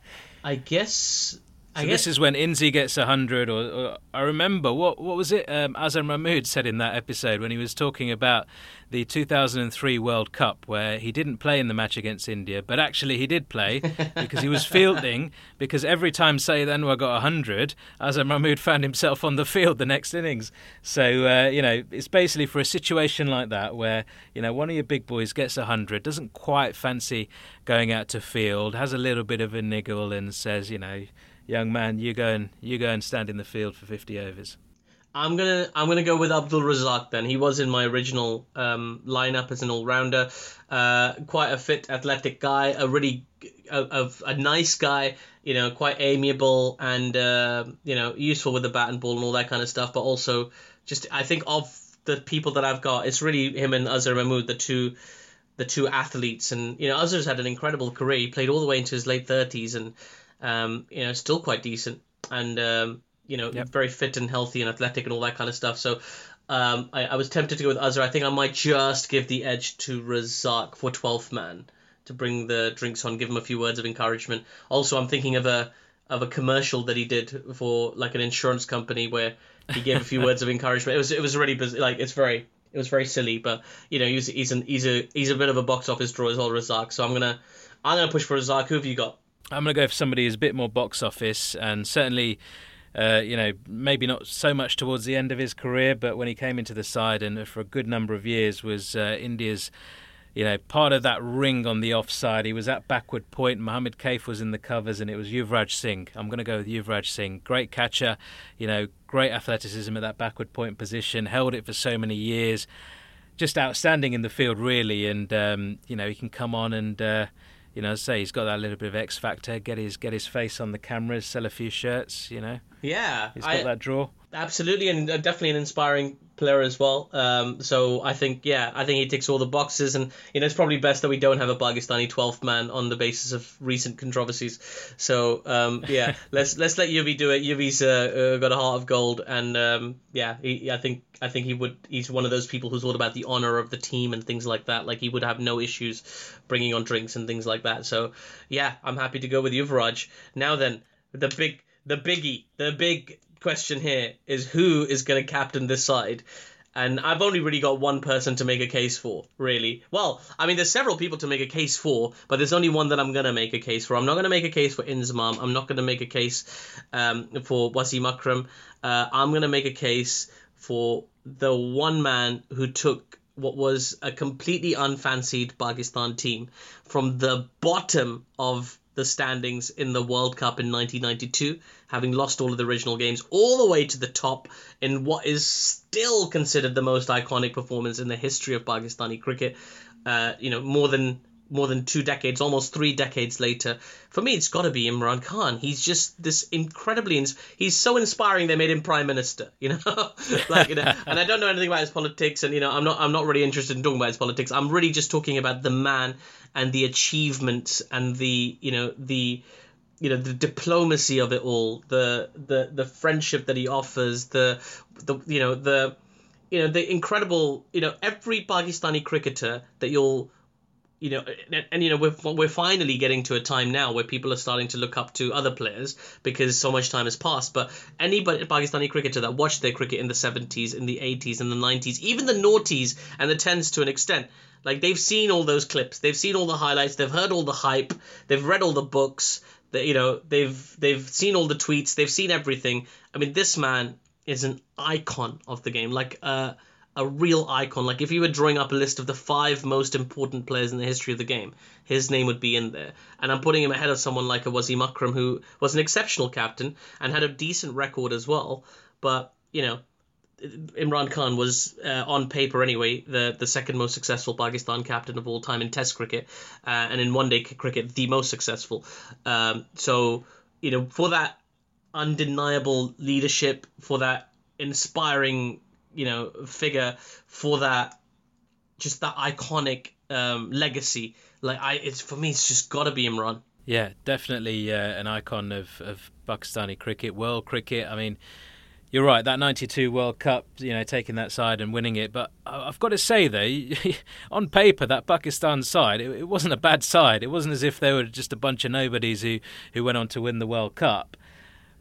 [0.45, 1.39] I guess
[1.75, 5.49] So this is when Inzi gets 100, or, or, I remember, what what was it
[5.49, 8.47] um, Azhar Mahmood said in that episode when he was talking about
[8.91, 13.17] the 2003 World Cup, where he didn't play in the match against India, but actually
[13.17, 13.81] he did play
[14.15, 19.25] because he was fielding, because every time Saeed Anwar got 100, Azhar Mahmood found himself
[19.25, 20.53] on the field the next innings.
[20.83, 24.05] So, uh, you know, it's basically for a situation like that where,
[24.35, 27.31] you know, one of your big boys gets 100, doesn't quite fancy
[27.65, 31.07] going out to field, has a little bit of a niggle and says, you know,
[31.47, 34.57] young man, you go and you go and stand in the field for 50 overs.
[35.15, 37.27] I'm gonna I'm gonna go with Abdul Razak then.
[37.27, 40.31] He was in my original um, lineup as an all rounder.
[40.71, 42.69] Uh, quite a fit, athletic guy.
[42.69, 43.27] A really
[43.71, 45.17] a, a, a nice guy.
[45.43, 49.25] You know, quite amiable and uh, you know useful with the bat and ball and
[49.25, 49.93] all that kind of stuff.
[49.93, 50.51] But also,
[50.87, 51.71] just I think of
[52.05, 54.95] the people that I've got, it's really him and Azhar Mahmood, the two
[55.57, 56.53] the two athletes.
[56.53, 58.19] And you know, Azhar's had an incredible career.
[58.19, 59.93] He played all the way into his late thirties and
[60.43, 62.03] um, you know, still quite decent.
[62.31, 63.69] And um, you know, yep.
[63.69, 65.79] very fit and healthy and athletic and all that kind of stuff.
[65.79, 66.01] So
[66.49, 68.03] um, I, I, was tempted to go with Azhar.
[68.03, 71.65] I think I might just give the edge to Razak for 12th man
[72.07, 74.45] to bring the drinks on, give him a few words of encouragement.
[74.69, 75.73] Also, I'm thinking of a
[76.11, 79.35] of a commercial that he did for like an insurance company where
[79.73, 80.97] he gave a few words of encouragement.
[80.97, 84.07] It was it was really like it's very it was very silly, but you know
[84.07, 86.51] he's he's an, he's a he's a bit of a box office draw as well,
[86.51, 86.93] Razak.
[86.93, 87.39] So I'm gonna
[87.85, 88.67] I'm gonna push for Razak.
[88.67, 89.19] Who have you got?
[89.53, 92.39] I'm gonna go for somebody who's a bit more box office and certainly
[92.95, 96.29] uh, you know, maybe not so much towards the end of his career, but when
[96.29, 99.71] he came into the side and for a good number of years was uh, India's,
[100.35, 102.45] you know, part of that ring on the offside.
[102.45, 103.61] He was at backward point.
[103.61, 106.09] Mohammed Kaif was in the covers, and it was Yuvraj Singh.
[106.15, 107.41] I'm going to go with Yuvraj Singh.
[107.45, 108.19] Great catcher,
[108.59, 111.27] you know, great athleticism at that backward point position.
[111.27, 112.67] Held it for so many years.
[113.39, 117.01] Just outstanding in the field, really, and um, you know he can come on and.
[117.01, 117.27] Uh,
[117.75, 119.59] you know, say he's got that little bit of X factor.
[119.59, 122.31] Get his get his face on the cameras, sell a few shirts.
[122.31, 122.61] You know.
[122.83, 124.09] Yeah, he's got I, that draw.
[124.33, 127.09] Absolutely, and uh, definitely an inspiring player as well.
[127.13, 130.47] Um, so I think, yeah, I think he ticks all the boxes, and you know,
[130.47, 133.57] it's probably best that we don't have a Pakistani 12th man on the basis of
[133.61, 134.59] recent controversies.
[134.97, 137.45] So um, yeah, let's let's let Yuvi do it.
[137.45, 141.29] Yuvi's uh, uh, got a heart of gold, and um, yeah, he, I think I
[141.29, 141.77] think he would.
[141.89, 144.45] He's one of those people who's all about the honor of the team and things
[144.45, 144.85] like that.
[144.85, 146.03] Like he would have no issues
[146.49, 147.87] bringing on drinks and things like that.
[147.87, 148.13] So
[148.49, 150.09] yeah, I'm happy to go with Yuvraj.
[150.35, 150.83] Now then,
[151.13, 155.85] the big the biggie, the big question here is who is going to captain this
[155.85, 156.23] side?
[156.75, 159.85] And I've only really got one person to make a case for, really.
[159.91, 162.89] Well, I mean, there's several people to make a case for, but there's only one
[162.89, 163.95] that I'm going to make a case for.
[163.95, 165.39] I'm not going to make a case for Inzamam.
[165.43, 166.45] I'm not going to make a case
[166.93, 168.49] um, for Wasim Akram.
[168.83, 173.99] Uh, I'm going to make a case for the one man who took what was
[174.01, 176.49] a completely unfancied Pakistan team
[176.85, 181.61] from the bottom of the standings in the World Cup in 1992,
[181.93, 184.49] having lost all of the original games, all the way to the top
[184.81, 189.57] in what is still considered the most iconic performance in the history of Pakistani cricket.
[190.05, 191.21] Uh, you know, more than
[191.51, 193.79] more than two decades, almost three decades later.
[194.09, 195.59] For me, it's got to be Imran Khan.
[195.59, 198.47] He's just this incredibly, ins- he's so inspiring.
[198.47, 200.11] They made him prime minister, you know,
[200.49, 200.95] like you know.
[201.07, 203.27] and I don't know anything about his politics, and you know, I'm not, I'm not
[203.27, 204.51] really interested in talking about his politics.
[204.51, 206.15] I'm really just talking about the man
[206.55, 209.43] and the achievements and the, you know, the
[210.03, 214.61] you know the diplomacy of it all the the the friendship that he offers the
[215.05, 215.97] the you know the
[216.51, 220.29] you know the incredible you know every pakistani cricketer that you'll
[220.99, 224.05] you know, and, and, you know we're we're finally getting to a time now where
[224.05, 227.53] people are starting to look up to other players because so much time has passed.
[227.53, 231.51] But anybody Pakistani cricketer that watched their cricket in the 70s, in the 80s, in
[231.51, 234.29] the 90s, even the noughties and the tens to an extent,
[234.65, 237.51] like they've seen all those clips, they've seen all the highlights, they've heard all the
[237.51, 237.93] hype,
[238.29, 239.41] they've read all the books,
[239.73, 242.87] you know they've they've seen all the tweets, they've seen everything.
[243.15, 246.19] I mean, this man is an icon of the game, like.
[246.23, 246.55] uh
[246.95, 247.87] a real icon.
[247.87, 250.79] Like if you were drawing up a list of the five most important players in
[250.79, 251.55] the history of the game,
[251.85, 252.93] his name would be in there.
[253.19, 256.29] And I'm putting him ahead of someone like a Wasim Akram, who was an exceptional
[256.29, 258.65] captain and had a decent record as well.
[259.01, 259.79] But you know,
[260.41, 265.29] Imran Khan was uh, on paper anyway the the second most successful Pakistan captain of
[265.29, 266.29] all time in Test cricket,
[266.67, 268.85] uh, and in one day cricket the most successful.
[269.25, 270.25] Um, so
[270.61, 271.39] you know, for that
[271.95, 275.61] undeniable leadership, for that inspiring
[275.95, 277.99] you know figure for that
[278.79, 281.15] just that iconic um, legacy.
[281.41, 283.43] Like I, it's for me, it's just got to be Imran.
[283.65, 287.87] Yeah, definitely uh, an icon of, of Pakistani cricket, world cricket.
[287.89, 288.19] I mean,
[288.93, 289.25] you're right.
[289.25, 292.13] That '92 World Cup, you know, taking that side and winning it.
[292.13, 293.91] But I've got to say, though,
[294.31, 297.23] on paper, that Pakistan side, it, wasn't a bad side.
[297.23, 299.41] It wasn't as if they were just a bunch of nobodies who,
[299.73, 301.17] who went on to win the World Cup.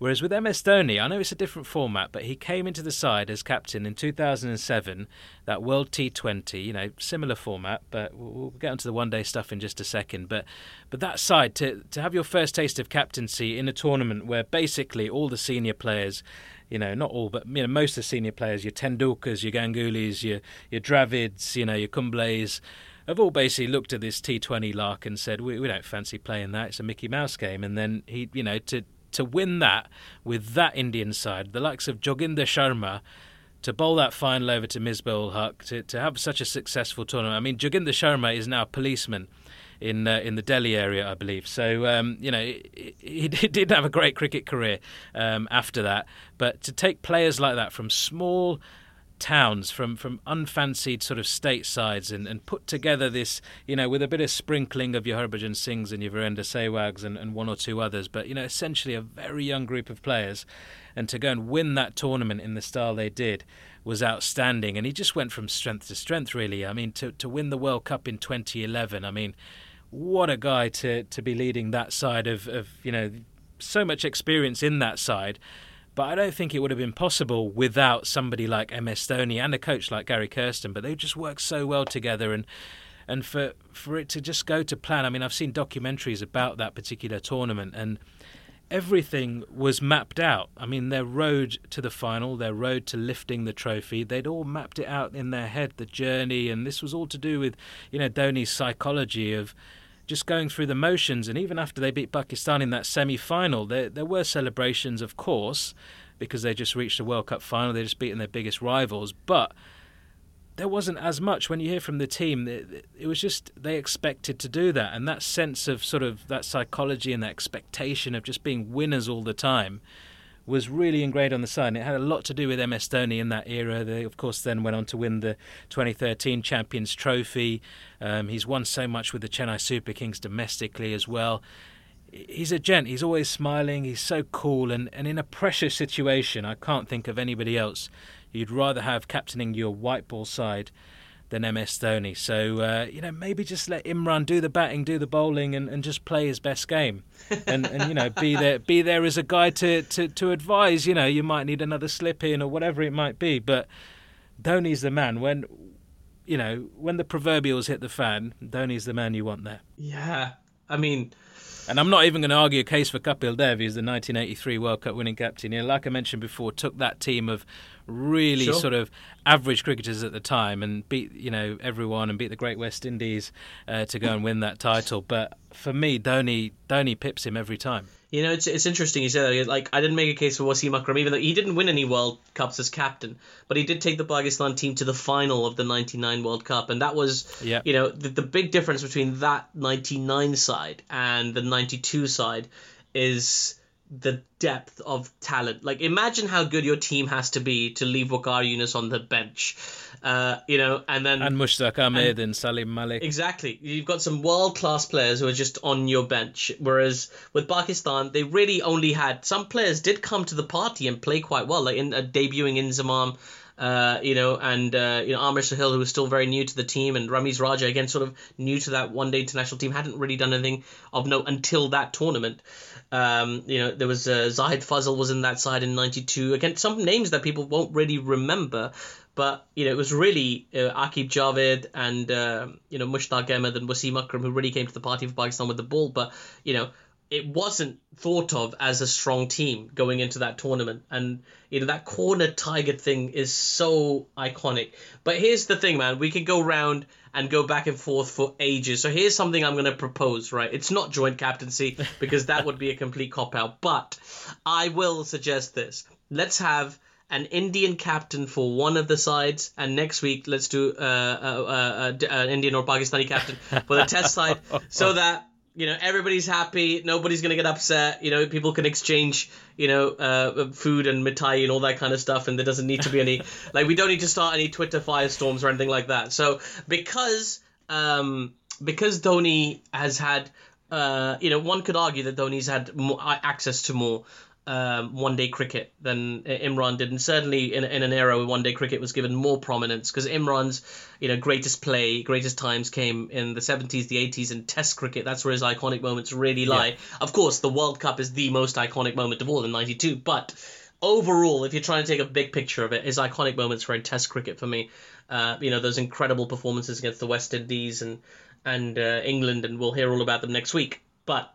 [0.02, 2.92] Whereas with MS Dhoni, I know it's a different format, but he came into the
[2.92, 5.08] side as captain in 2007,
[5.46, 9.52] that World T20, you know, similar format, but we'll get onto the one day stuff
[9.52, 10.28] in just a second.
[10.28, 10.46] But
[10.90, 14.44] but that side, to, to have your first taste of captaincy in a tournament where
[14.44, 16.24] basically all the senior players,
[16.72, 19.52] you know, not all, but you know, most of the senior players, your Tendulkars, your
[19.52, 20.40] Gangulys, your,
[20.72, 22.62] your Dravids, you know, your Kumbles,
[23.08, 26.54] have all basically looked at this T20 lark and said, we, we don't fancy playing
[26.54, 26.70] that.
[26.70, 27.64] It's a Mickey Mouse game.
[27.64, 29.90] And then he, you know, to to win that
[30.24, 33.02] with that Indian side, the likes of Joginder Sharma,
[33.62, 37.36] to bowl that final over to Misbah Haq, to, to have such a successful tournament.
[37.36, 39.28] I mean, Joginder Sharma is now a policeman
[39.82, 41.48] in uh, in the Delhi area, I believe.
[41.48, 42.42] So um, you know,
[42.74, 44.80] he, he, did have a great cricket career
[45.14, 46.06] um, after that.
[46.38, 48.62] But to take players like that from small
[49.22, 53.88] towns from from unfancied sort of state sides and, and put together this you know
[53.88, 57.36] with a bit of sprinkling of your Harbhajan Singhs and your Virender Sehwags and, and
[57.36, 60.44] one or two others but you know essentially a very young group of players
[60.96, 63.46] and to go and win that tournament in the style they did
[63.84, 67.30] was outstanding and he just went from strength to strength really I mean to to
[67.30, 69.36] win the World Cup in 2011 I mean
[69.92, 73.12] what a guy to to be leading that side of, of you know
[73.60, 75.38] so much experience in that side
[75.94, 79.54] but I don't think it would have been possible without somebody like MS Dhoni and
[79.54, 80.72] a coach like Gary Kirsten.
[80.72, 82.46] But they just work so well together, and
[83.08, 85.06] and for for it to just go to plan.
[85.06, 88.00] I mean, I've seen documentaries about that particular tournament, and
[88.70, 90.50] everything was mapped out.
[90.56, 94.46] I mean, their road to the final, their road to lifting the trophy, they'd all
[94.46, 97.58] mapped it out in their head, the journey, and this was all to do with,
[97.92, 99.54] you know, Dhoni's psychology of
[100.08, 101.28] just going through the motions.
[101.28, 105.18] And even after they beat Pakistan in that semi final, there, there were celebrations, of
[105.18, 105.74] course,
[106.20, 107.74] because they just reached the World Cup final.
[107.74, 109.14] They just beaten their biggest rivals.
[109.14, 109.54] But
[110.58, 112.48] there wasn't as much when you hear from the team.
[112.48, 114.94] It, it was just they expected to do that.
[114.94, 119.08] And that sense of sort of that psychology and that expectation of just being winners
[119.08, 119.82] all the time
[120.46, 121.70] was really ingrained on the side.
[121.70, 123.84] And it had a lot to do with MS Dhoni in that era.
[123.84, 125.36] They, of course, then went on to win the
[125.70, 127.62] 2013 Champions Trophy.
[128.00, 131.42] Um, he's won so much with the Chennai Super Kings domestically as well.
[132.12, 132.88] He's a gent.
[132.88, 133.86] He's always smiling.
[133.86, 134.72] He's so cool.
[134.72, 137.90] And, and in a pressure situation, I can't think of anybody else
[138.32, 140.72] you'd rather have captaining your white ball side
[141.32, 142.16] than MS Dhoni.
[142.16, 145.68] So, uh, you know, maybe just let Imran do the batting, do the bowling, and,
[145.68, 147.04] and just play his best game.
[147.48, 150.86] And, and, you know, be there be there as a guy to, to, to advise,
[150.86, 153.40] you know, you might need another slip in or whatever it might be.
[153.40, 153.68] But
[154.42, 155.22] Dhoni's the man.
[155.22, 155.46] When,
[156.26, 159.62] you know, when the proverbials hit the fan, Dhoni's the man you want there.
[159.78, 160.34] Yeah.
[160.70, 161.14] I mean,
[161.68, 163.60] and I'm not even going to argue a case for Kapil Dev.
[163.60, 165.52] He's the 1983 World Cup winning captain.
[165.52, 167.46] Know, like I mentioned before, took that team of
[167.88, 168.54] really sure.
[168.54, 168.90] sort of
[169.26, 172.86] average cricketers at the time and beat you know everyone and beat the Great West
[172.86, 173.32] Indies
[173.68, 175.02] uh, to go and win that title.
[175.02, 177.88] But for me, Dhoni Dhoni pips him every time.
[178.12, 179.48] You know, it's it's interesting you said that.
[179.48, 181.86] Like, I didn't make a case for Wasim Akram, even though he didn't win any
[181.86, 185.56] World Cups as captain, but he did take the Pakistan team to the final of
[185.56, 187.62] the '99 World Cup, and that was, yeah.
[187.64, 192.50] you know, the, the big difference between that '99 side and the '92 side
[192.94, 193.58] is
[193.92, 195.64] the depth of talent.
[195.64, 199.00] Like, imagine how good your team has to be to leave Waqar Younis on the
[199.00, 199.58] bench.
[200.04, 203.04] Uh, you know, and then and Mushtaq Ahmed and, and Salim Malik.
[203.04, 206.52] Exactly, you've got some world class players who are just on your bench.
[206.60, 211.00] Whereas with Pakistan, they really only had some players did come to the party and
[211.00, 213.18] play quite well, like in uh, debuting Inzamam.
[213.58, 216.56] Uh, you know, and uh, you know Amir Sohail, who was still very new to
[216.56, 220.00] the team, and Ramiz Raja again, sort of new to that one-day international team, hadn't
[220.00, 222.42] really done anything of note until that tournament.
[222.92, 226.34] Um, you know, there was uh, Zahid Fazal was in that side in '92.
[226.34, 228.72] Again, some names that people won't really remember,
[229.16, 233.58] but you know, it was really uh, Aqib Javed and uh, you know Mushtaq Ahmed
[233.58, 235.90] and Wasim Akram who really came to the party for Pakistan with the ball.
[235.90, 236.70] But you know,
[237.10, 240.84] it wasn't thought of as a strong team going into that tournament.
[240.90, 244.72] And you know that corner tiger thing is so iconic.
[245.04, 246.00] But here's the thing, man.
[246.00, 248.82] We could go round and go back and forth for ages.
[248.82, 250.50] So here's something I'm going to propose, right?
[250.54, 254.00] It's not joint captaincy because that would be a complete cop out, but
[254.46, 255.84] I will suggest this.
[256.10, 256.80] Let's have
[257.12, 260.86] an Indian captain for one of the sides, and next week let's do uh, uh,
[260.86, 263.36] uh, uh an Indian or Pakistani captain
[263.68, 264.40] for the test side,
[264.70, 269.30] so that you know everybody's happy nobody's gonna get upset you know people can exchange
[269.58, 272.68] you know uh, food and mitai and all that kind of stuff and there doesn't
[272.68, 273.22] need to be any
[273.54, 276.14] like we don't need to start any twitter firestorms or anything like that.
[276.14, 276.40] So
[276.70, 278.34] because um
[278.64, 280.30] because dhoni has had
[280.72, 284.06] uh, you know, one could argue that Dhoni's had more access to more
[284.48, 288.42] um, one day cricket than Imran did, and certainly in, in an era where one
[288.42, 290.62] day cricket was given more prominence because Imran's
[291.00, 295.06] you know greatest play, greatest times came in the 70s, the 80s, and Test cricket.
[295.06, 296.68] That's where his iconic moments really lie.
[296.68, 296.76] Yeah.
[297.02, 300.34] Of course, the World Cup is the most iconic moment of all in '92, but
[300.82, 303.76] overall, if you're trying to take a big picture of it, his iconic moments were
[303.76, 304.70] in Test cricket for me.
[305.08, 308.00] Uh, you know those incredible performances against the West Indies and
[308.44, 310.82] and uh, England, and we'll hear all about them next week.
[311.06, 311.32] But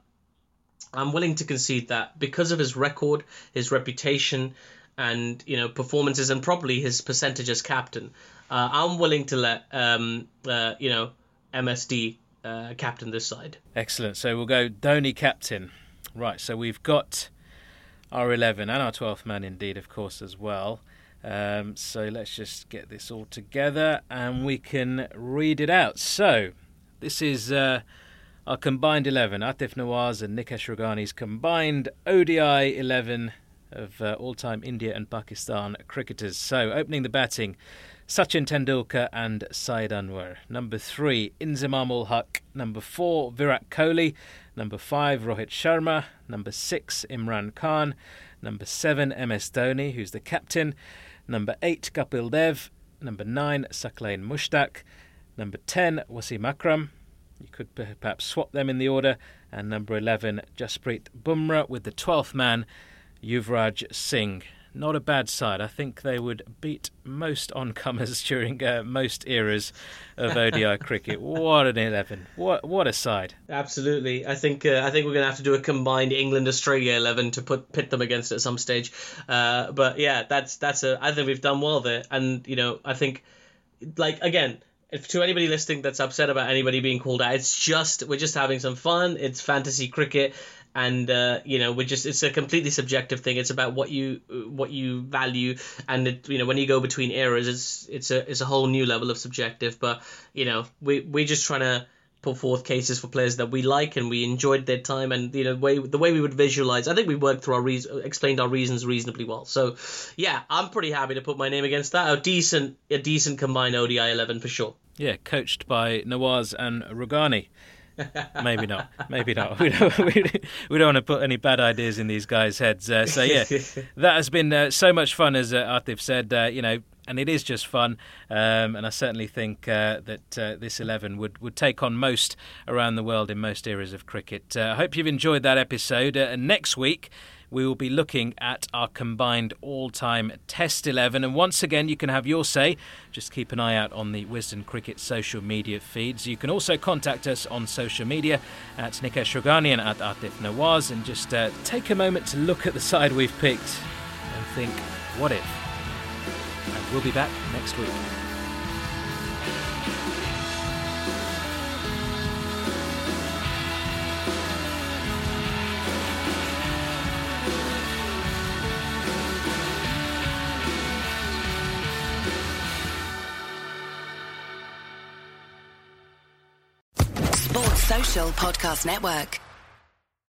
[0.92, 4.54] I'm willing to concede that because of his record, his reputation,
[4.98, 8.12] and you know performances, and probably his percentage as captain,
[8.50, 11.10] uh, I'm willing to let um, uh, you know
[11.52, 13.58] MSD uh, captain this side.
[13.74, 14.16] Excellent.
[14.16, 15.72] So we'll go Dhoni captain.
[16.14, 16.40] Right.
[16.40, 17.28] So we've got
[18.12, 20.80] our 11 and our 12th man, indeed, of course, as well.
[21.24, 25.98] Um, so let's just get this all together and we can read it out.
[25.98, 26.52] So
[27.00, 27.80] this is uh,
[28.46, 33.32] our combined 11, Aatif Nawaz and Nikesh Rughani's combined ODI 11
[33.72, 36.36] of uh, all time India and Pakistan cricketers.
[36.36, 37.56] So, opening the batting,
[38.06, 40.36] Sachin Tendulkar and Saeed Anwar.
[40.48, 42.42] Number three, Inzamam ul Haq.
[42.54, 44.14] Number four, Virat Kohli.
[44.54, 46.04] Number five, Rohit Sharma.
[46.28, 47.96] Number six, Imran Khan.
[48.40, 50.72] Number seven, MS Dhoni, who's the captain.
[51.26, 52.70] Number eight, Kapil Dev.
[53.00, 54.84] Number nine, Saqlain Mushtaq.
[55.36, 56.90] Number ten, Wasim Akram.
[57.40, 59.16] You could perhaps swap them in the order.
[59.52, 62.66] And number 11, Jasprit Bumrah with the 12th man,
[63.22, 64.42] Yuvraj Singh.
[64.74, 65.62] Not a bad side.
[65.62, 69.72] I think they would beat most oncomers during uh, most eras
[70.18, 71.18] of ODI cricket.
[71.18, 72.26] What an eleven!
[72.36, 73.32] What what a side!
[73.48, 74.26] Absolutely.
[74.26, 76.92] I think uh, I think we're going to have to do a combined England Australia
[76.92, 78.92] eleven to put pit them against at some stage.
[79.26, 80.98] Uh, but yeah, that's that's a.
[81.00, 83.24] I think we've done well there, and you know I think
[83.96, 84.58] like again
[84.90, 88.34] if to anybody listening that's upset about anybody being called out, it's just we're just
[88.34, 89.16] having some fun.
[89.18, 90.34] It's fantasy cricket,
[90.74, 93.36] and uh, you know we're just it's a completely subjective thing.
[93.36, 95.56] It's about what you what you value,
[95.88, 98.68] and it, you know when you go between eras, it's it's a it's a whole
[98.68, 99.80] new level of subjective.
[99.80, 100.02] But
[100.32, 101.86] you know we we're just trying to
[102.26, 105.44] put forth cases for players that we like and we enjoyed their time and you
[105.44, 106.88] know the way the way we would visualize.
[106.88, 109.44] I think we worked through our reasons, explained our reasons reasonably well.
[109.44, 109.76] So
[110.16, 112.12] yeah, I'm pretty happy to put my name against that.
[112.12, 114.74] A decent a decent combined ODI 11 for sure.
[114.96, 117.46] Yeah, coached by Nawaz and Rughani.
[118.42, 118.90] maybe not.
[119.08, 119.58] Maybe not.
[119.58, 119.98] We don't,
[120.68, 122.90] we, don't want to put any bad ideas in these guys' heads.
[122.90, 123.44] Uh, so yeah,
[123.96, 126.32] that has been uh, so much fun, as uh, Aatif said.
[126.32, 127.98] Uh, you know, and it is just fun.
[128.30, 132.36] Um, and I certainly think uh, that uh, this 11 would, would take on most
[132.66, 134.56] around the world in most eras of cricket.
[134.56, 136.16] Uh, I hope you've enjoyed that episode.
[136.16, 137.10] Uh, and next week,
[137.50, 141.24] we will be looking at our combined all time Test 11.
[141.24, 142.76] And once again, you can have your say.
[143.12, 146.26] Just keep an eye out on the Wisden Cricket social media feeds.
[146.26, 148.40] You can also contact us on social media
[148.76, 152.66] at Nikesh Rughani and at Aatif Nawaz and just uh, take a moment to look
[152.66, 153.80] at the side we've picked
[154.34, 154.72] and think,
[155.18, 155.65] what if?
[156.74, 157.88] And we'll be back next week.
[177.34, 179.45] Sports Social Podcast Network.